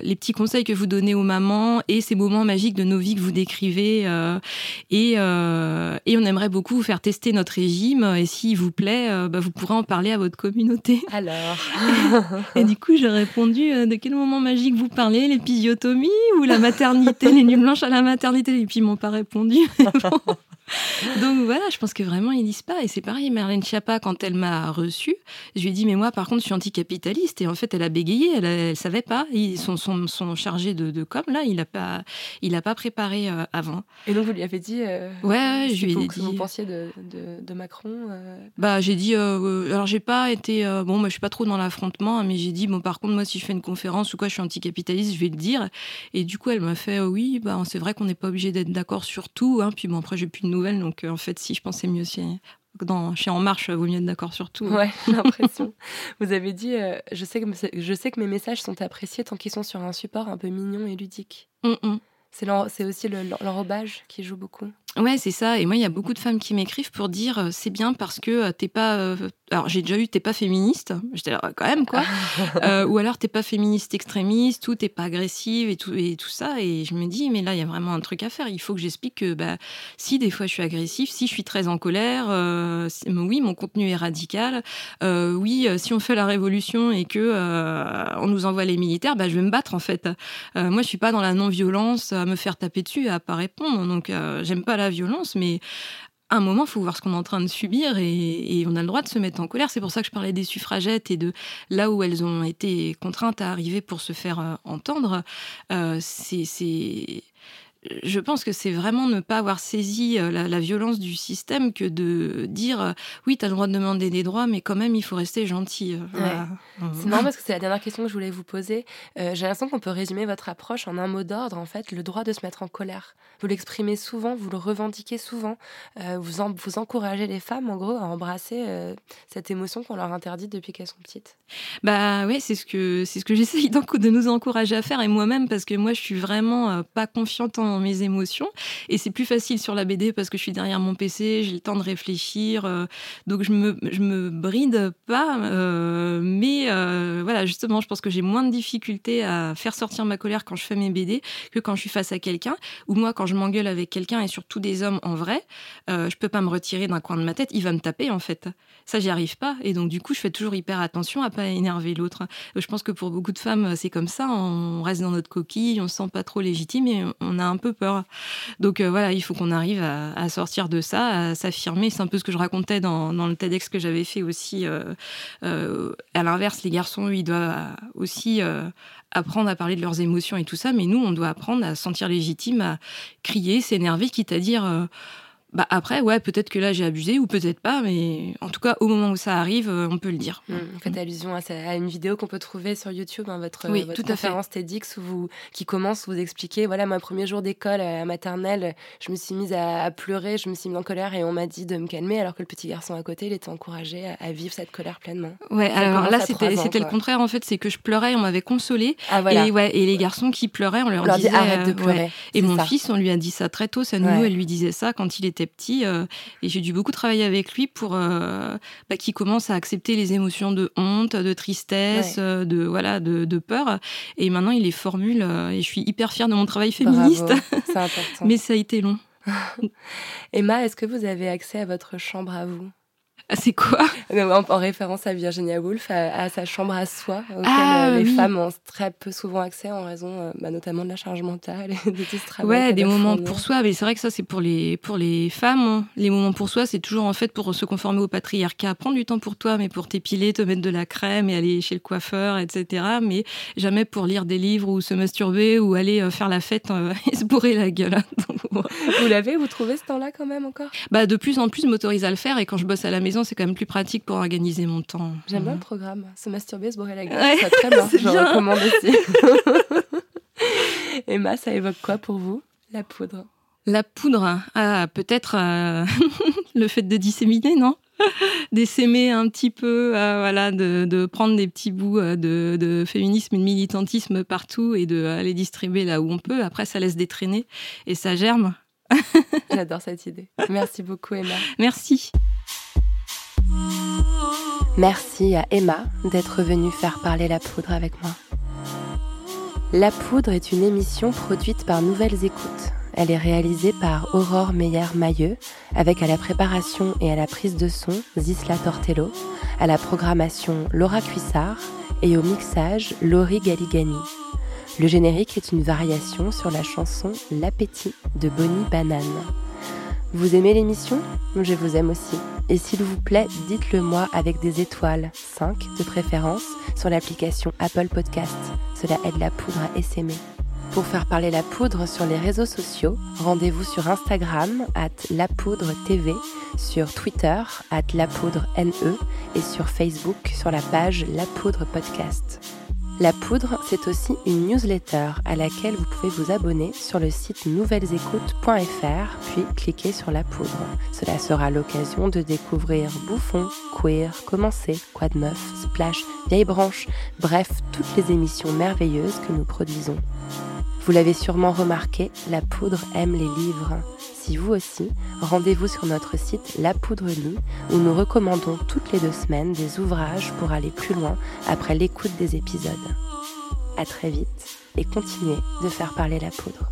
[0.03, 3.15] les petits conseils que vous donnez aux mamans et ces moments magiques de nos vies
[3.15, 4.01] que vous décrivez.
[4.89, 5.17] et, et
[6.17, 8.03] on aimerait beaucoup vous faire tester notre régime.
[8.17, 11.01] Et s'il vous plaît, euh, bah, vous pourrez en parler à votre communauté.
[11.11, 11.57] Alors
[12.55, 16.09] Et du coup, j'ai répondu euh, de quel moment magique vous parlez L'épisiotomie
[16.39, 18.59] ou la maternité Les nuits blanches à la maternité?
[18.59, 19.57] Et puis, ils m'ont pas répondu.
[21.21, 22.81] Donc voilà, je pense que vraiment ils lisent pas.
[22.83, 25.15] Et c'est pareil, Merlène Schiappa, quand elle m'a reçue,
[25.55, 27.83] je lui ai dit mais moi par contre je suis anticapitaliste et en fait elle
[27.83, 29.25] a bégayé, elle, elle savait pas.
[29.33, 32.03] Ils sont, sont, sont chargés de, de com là, il a pas,
[32.41, 33.83] il a pas préparé euh, avant.
[34.07, 34.81] Et donc vous lui avez dit.
[34.81, 36.07] euh, Ouais, je lui ai dit.
[36.07, 37.89] que vous pensiez de, de, de Macron.
[38.09, 41.45] euh, Bah j'ai dit, euh, alors j'ai pas été, bon moi je suis pas trop
[41.45, 44.13] dans l'affrontement, hein, mais j'ai dit bon par contre moi si je fais une conférence
[44.13, 45.69] ou quoi je suis anticapitaliste, je vais le dire.
[46.13, 48.71] Et du coup elle m'a fait oui, bah c'est vrai qu'on n'est pas obligé d'être
[48.71, 49.59] d'accord sur tout.
[49.61, 49.71] Hein.
[49.75, 52.01] Puis bon après j'ai plus de nouvelles, donc euh, en fait si je pensais mieux
[52.01, 52.21] aussi
[52.79, 54.65] dans chez En Marche, vaut mieux être d'accord sur tout.
[54.65, 55.73] Ouais, l'impression.
[56.19, 59.35] vous avez dit euh, je, sais que, je sais que mes messages sont appréciés tant
[59.37, 61.49] qu'ils sont sur un support un peu mignon et ludique.
[61.63, 61.99] Hum, hum.
[62.33, 64.71] C'est aussi le- l'enrobage qui joue beaucoup.
[64.97, 65.59] Ouais, c'est ça.
[65.59, 67.93] Et moi, il y a beaucoup de femmes qui m'écrivent pour dire euh, c'est bien
[67.93, 68.95] parce que t'es pas.
[68.97, 69.17] euh,
[69.51, 70.93] Alors, j'ai déjà eu t'es pas féministe.
[71.13, 72.03] J'étais là, quand même, quoi.
[72.63, 76.29] Euh, ou alors t'es pas féministe extrémiste, ou t'es pas agressive et tout, et tout
[76.29, 76.59] ça.
[76.59, 78.47] Et je me dis, mais là, il y a vraiment un truc à faire.
[78.47, 79.57] Il faut que j'explique que bah,
[79.97, 83.55] si des fois je suis agressive, si je suis très en colère, euh, oui, mon
[83.55, 84.63] contenu est radical.
[85.03, 87.31] Euh, oui, si on fait la révolution et que
[88.17, 90.07] on nous envoie les militaires, bah, je vais me battre en fait.
[90.55, 93.85] Moi, je suis pas dans la non-violence, à me faire taper dessus, à pas répondre.
[93.87, 94.11] Donc,
[94.43, 95.59] j'aime pas la violence, mais
[96.37, 98.81] un moment, il faut voir ce qu'on est en train de subir et, on a
[98.81, 99.69] le droit de se mettre en colère.
[99.69, 101.33] C'est pour ça que je parlais des suffragettes et de
[101.69, 105.23] là où elles ont été contraintes à arriver pour se faire euh, entendre.
[105.71, 107.23] Euh, c'est-
[108.03, 111.73] je pense que c'est vraiment ne pas avoir saisi euh, la, la violence du système
[111.73, 112.91] que de dire euh,
[113.25, 115.47] oui, tu as le droit de demander des droits, mais quand même, il faut rester
[115.47, 115.95] gentil.
[115.95, 116.43] euh.
[116.93, 118.85] C'est marrant parce que c'est la dernière question que je voulais vous poser.
[119.19, 122.03] Euh, J'ai l'impression qu'on peut résumer votre approche en un mot d'ordre, en fait, le
[122.03, 123.15] droit de se mettre en colère.
[123.39, 125.57] Vous l'exprimez souvent, vous le revendiquez souvent,
[125.99, 128.93] euh, vous, en- vous encouragez les femmes, en gros, à embrasser euh,
[129.27, 131.37] cette émotion qu'on leur interdit depuis qu'elles sont petites.
[131.83, 135.49] Bah oui, c'est ce que ce que j'essaye de nous encourager à faire et moi-même
[135.49, 138.49] parce que moi je suis vraiment pas confiante en mes émotions
[138.89, 141.53] et c'est plus facile sur la BD parce que je suis derrière mon PC, j'ai
[141.53, 142.85] le temps de réfléchir, euh,
[143.27, 148.09] donc je me je me bride pas, euh, mais euh, voilà justement je pense que
[148.09, 151.59] j'ai moins de difficultés à faire sortir ma colère quand je fais mes BD que
[151.59, 152.55] quand je suis face à quelqu'un
[152.87, 155.43] ou moi quand je m'engueule avec quelqu'un et surtout des hommes en vrai,
[155.87, 158.19] je peux pas me retirer d'un coin de ma tête, il va me taper en
[158.19, 158.49] fait.
[158.85, 159.55] Ça, j'y arrive pas.
[159.61, 162.27] Et donc, du coup, je fais toujours hyper attention à pas énerver l'autre.
[162.55, 164.27] Je pense que pour beaucoup de femmes, c'est comme ça.
[164.29, 167.57] On reste dans notre coquille, on se sent pas trop légitime et on a un
[167.61, 168.03] peu peur.
[168.59, 171.89] Donc, euh, voilà, il faut qu'on arrive à, sortir de ça, à s'affirmer.
[171.89, 174.65] C'est un peu ce que je racontais dans, le TEDx que j'avais fait aussi.
[174.65, 174.93] euh,
[175.43, 177.55] euh, à l'inverse, les garçons, ils doivent
[177.93, 178.41] aussi
[179.11, 180.73] apprendre à parler de leurs émotions et tout ça.
[180.73, 182.77] Mais nous, on doit apprendre à se sentir légitime, à
[183.23, 184.89] crier, s'énerver, quitte à dire.
[185.53, 188.59] Euh, bah après, ouais, peut-être que là j'ai abusé ou peut-être pas, mais en tout
[188.59, 190.43] cas, au moment où ça arrive, euh, on peut le dire.
[190.47, 190.53] Mm.
[190.73, 193.93] Vous faites allusion à, une vidéo qu'on peut trouver sur YouTube, hein, votre, Oui, votre
[193.93, 194.27] tout à fait.
[194.27, 198.05] conférence TEDx où vous, qui commence, vous expliquez, voilà, mon premier jour d'école à la
[198.05, 198.75] maternelle,
[199.05, 201.31] je me suis mise à, à pleurer, je me suis mise en colère et on
[201.33, 204.07] m'a dit de me calmer, alors que le petit garçon à côté, il était encouragé
[204.07, 205.33] à, à vivre cette colère pleinement.
[205.49, 208.41] Ouais, Ça alors là c'était le contraire en fait, c'est que je pleurais, on m'avait
[208.41, 211.23] consolée Ah voilà, et ouais, et les garçons qui pleuraient, on leur, on leur dit
[211.23, 211.93] disait arrête de euh, pleurer.
[211.99, 212.11] ouais.
[212.33, 212.65] Et mon ça.
[212.65, 213.83] fils, on lui a dit ça très tôt.
[213.83, 214.27] Sa nounou, Ouais.
[214.27, 215.85] elle lui disait ça quand il était petit.
[215.85, 216.05] euh,
[216.41, 218.57] et j'ai dû beaucoup travailler avec lui pour euh,
[218.89, 222.23] bah, qu'il commence à accepter les émotions de honte, de tristesse, Ouais.
[222.23, 223.79] euh, de voilà, de, de peur.
[224.17, 225.21] Et maintenant, il les formule.
[225.21, 227.25] et je suis hyper fière de mon travail féministe.
[227.25, 228.25] Bravo, c'est important.
[228.25, 228.97] Mais ça a été long.
[230.33, 232.69] Emma, est-ce que vous avez accès à votre chambre à vous?
[233.33, 233.79] C'est quoi?
[234.13, 237.97] En, en référence à Virginia Woolf, à, à sa chambre à soi, auquel Ah, euh,
[237.99, 238.15] les oui.
[238.15, 241.71] femmes ont très peu souvent accès en raison euh, bah, notamment de la charge mentale
[241.85, 242.49] et de tout ce travail.
[242.67, 243.23] Ouais, des moments fournir.
[243.25, 245.59] pour soi, mais c'est vrai que ça c'est pour les pour les femmes.
[245.61, 245.85] hein.
[245.95, 249.05] Les moments pour soi, c'est toujours en fait pour se conformer au patriarcat, prendre du
[249.05, 251.81] temps pour toi, mais pour t'épiler, te mettre de la crème et aller chez le
[251.81, 252.83] coiffeur, etc.
[253.01, 253.23] Mais
[253.57, 256.93] jamais pour lire des livres ou se masturber ou aller euh, faire la fête euh,
[257.11, 257.93] et se bourrer la gueule.
[257.95, 258.03] hein.
[258.53, 258.65] Donc.
[259.01, 260.69] Vous l'avez, vous trouvez ce temps-là quand même encore?
[260.91, 262.91] Bah de plus en plus, je m'autorise à le faire et quand je bosse à
[262.91, 265.13] la maison, c'est quand même plus pratique pour organiser mon temps.
[265.27, 266.05] J'aime bien le programme.
[266.15, 267.89] Se masturber, se bourrer la gueule, Ouais, c'est très bien.
[267.91, 268.25] Je bien.
[268.27, 268.95] recommande aussi.
[271.07, 272.41] Emma, ça évoque quoi pour vous?
[272.71, 273.25] La poudre.
[273.67, 275.85] La poudre, ah, peut-être euh,
[276.55, 277.75] le fait de disséminer, non?
[278.51, 282.83] D'essaimer un petit peu, euh, voilà, de, de prendre des petits bouts euh, de, de
[282.87, 286.43] féminisme et de militantisme partout et de les distribuer là où on peut.
[286.43, 287.45] Après, ça laisse des traînées
[287.85, 288.55] et ça germe.
[289.53, 290.29] J'adore cette idée.
[290.49, 291.35] Merci beaucoup, Emma.
[291.59, 292.11] Merci.
[294.77, 298.11] Merci à Emma d'être venue faire parler la poudre avec moi.
[299.73, 302.71] La poudre est une émission produite par Nouvelles Écoutes.
[302.93, 305.35] Elle est réalisée par Aurore Meyer-Mailleux,
[305.75, 309.11] avec à la préparation et à la prise de son Zisla Tortello,
[309.59, 311.57] à la programmation Laura Cuissard
[312.01, 313.99] et au mixage Laurie Galigani.
[314.79, 319.03] Le générique est une variation sur la chanson L'appétit de Bonnie Banane.
[320.13, 320.99] Vous aimez l'émission?
[321.39, 322.17] Je vous aime aussi.
[322.49, 326.43] Et s'il vous plaît, dites-le moi avec des étoiles, 5 de préférence,
[326.75, 328.35] sur l'application Apple Podcast.
[328.75, 330.17] Cela aide la poudre à essaimer.
[330.71, 336.13] Pour faire parler la poudre sur les réseaux sociaux, rendez-vous sur Instagram at lapoudre.tv,
[336.57, 337.41] sur Twitter
[337.71, 338.93] at lapoudre.ne
[339.35, 342.60] et sur Facebook sur la page La Poudre Podcast.
[343.01, 347.47] La Poudre, c'est aussi une newsletter à laquelle vous pouvez vous abonner sur le site
[347.47, 350.55] nouvellesécoutes.fr, puis cliquer sur La Poudre.
[350.91, 356.87] Cela sera l'occasion de découvrir Bouffon, Queer, Commencer, Quoi de Meuf, Splash, Vieille Branche,
[357.19, 359.97] bref, toutes les émissions merveilleuses que nous produisons.
[360.85, 363.77] Vous l'avez sûrement remarqué, La Poudre aime les livres.
[364.23, 367.37] Si vous aussi, rendez-vous sur notre site La Poudre Lit,
[367.71, 371.17] où nous recommandons toutes les deux semaines des ouvrages pour aller plus loin
[371.47, 372.71] après l'écoute des épisodes.
[373.79, 374.27] À très vite
[374.77, 376.71] et continuez de faire parler la poudre.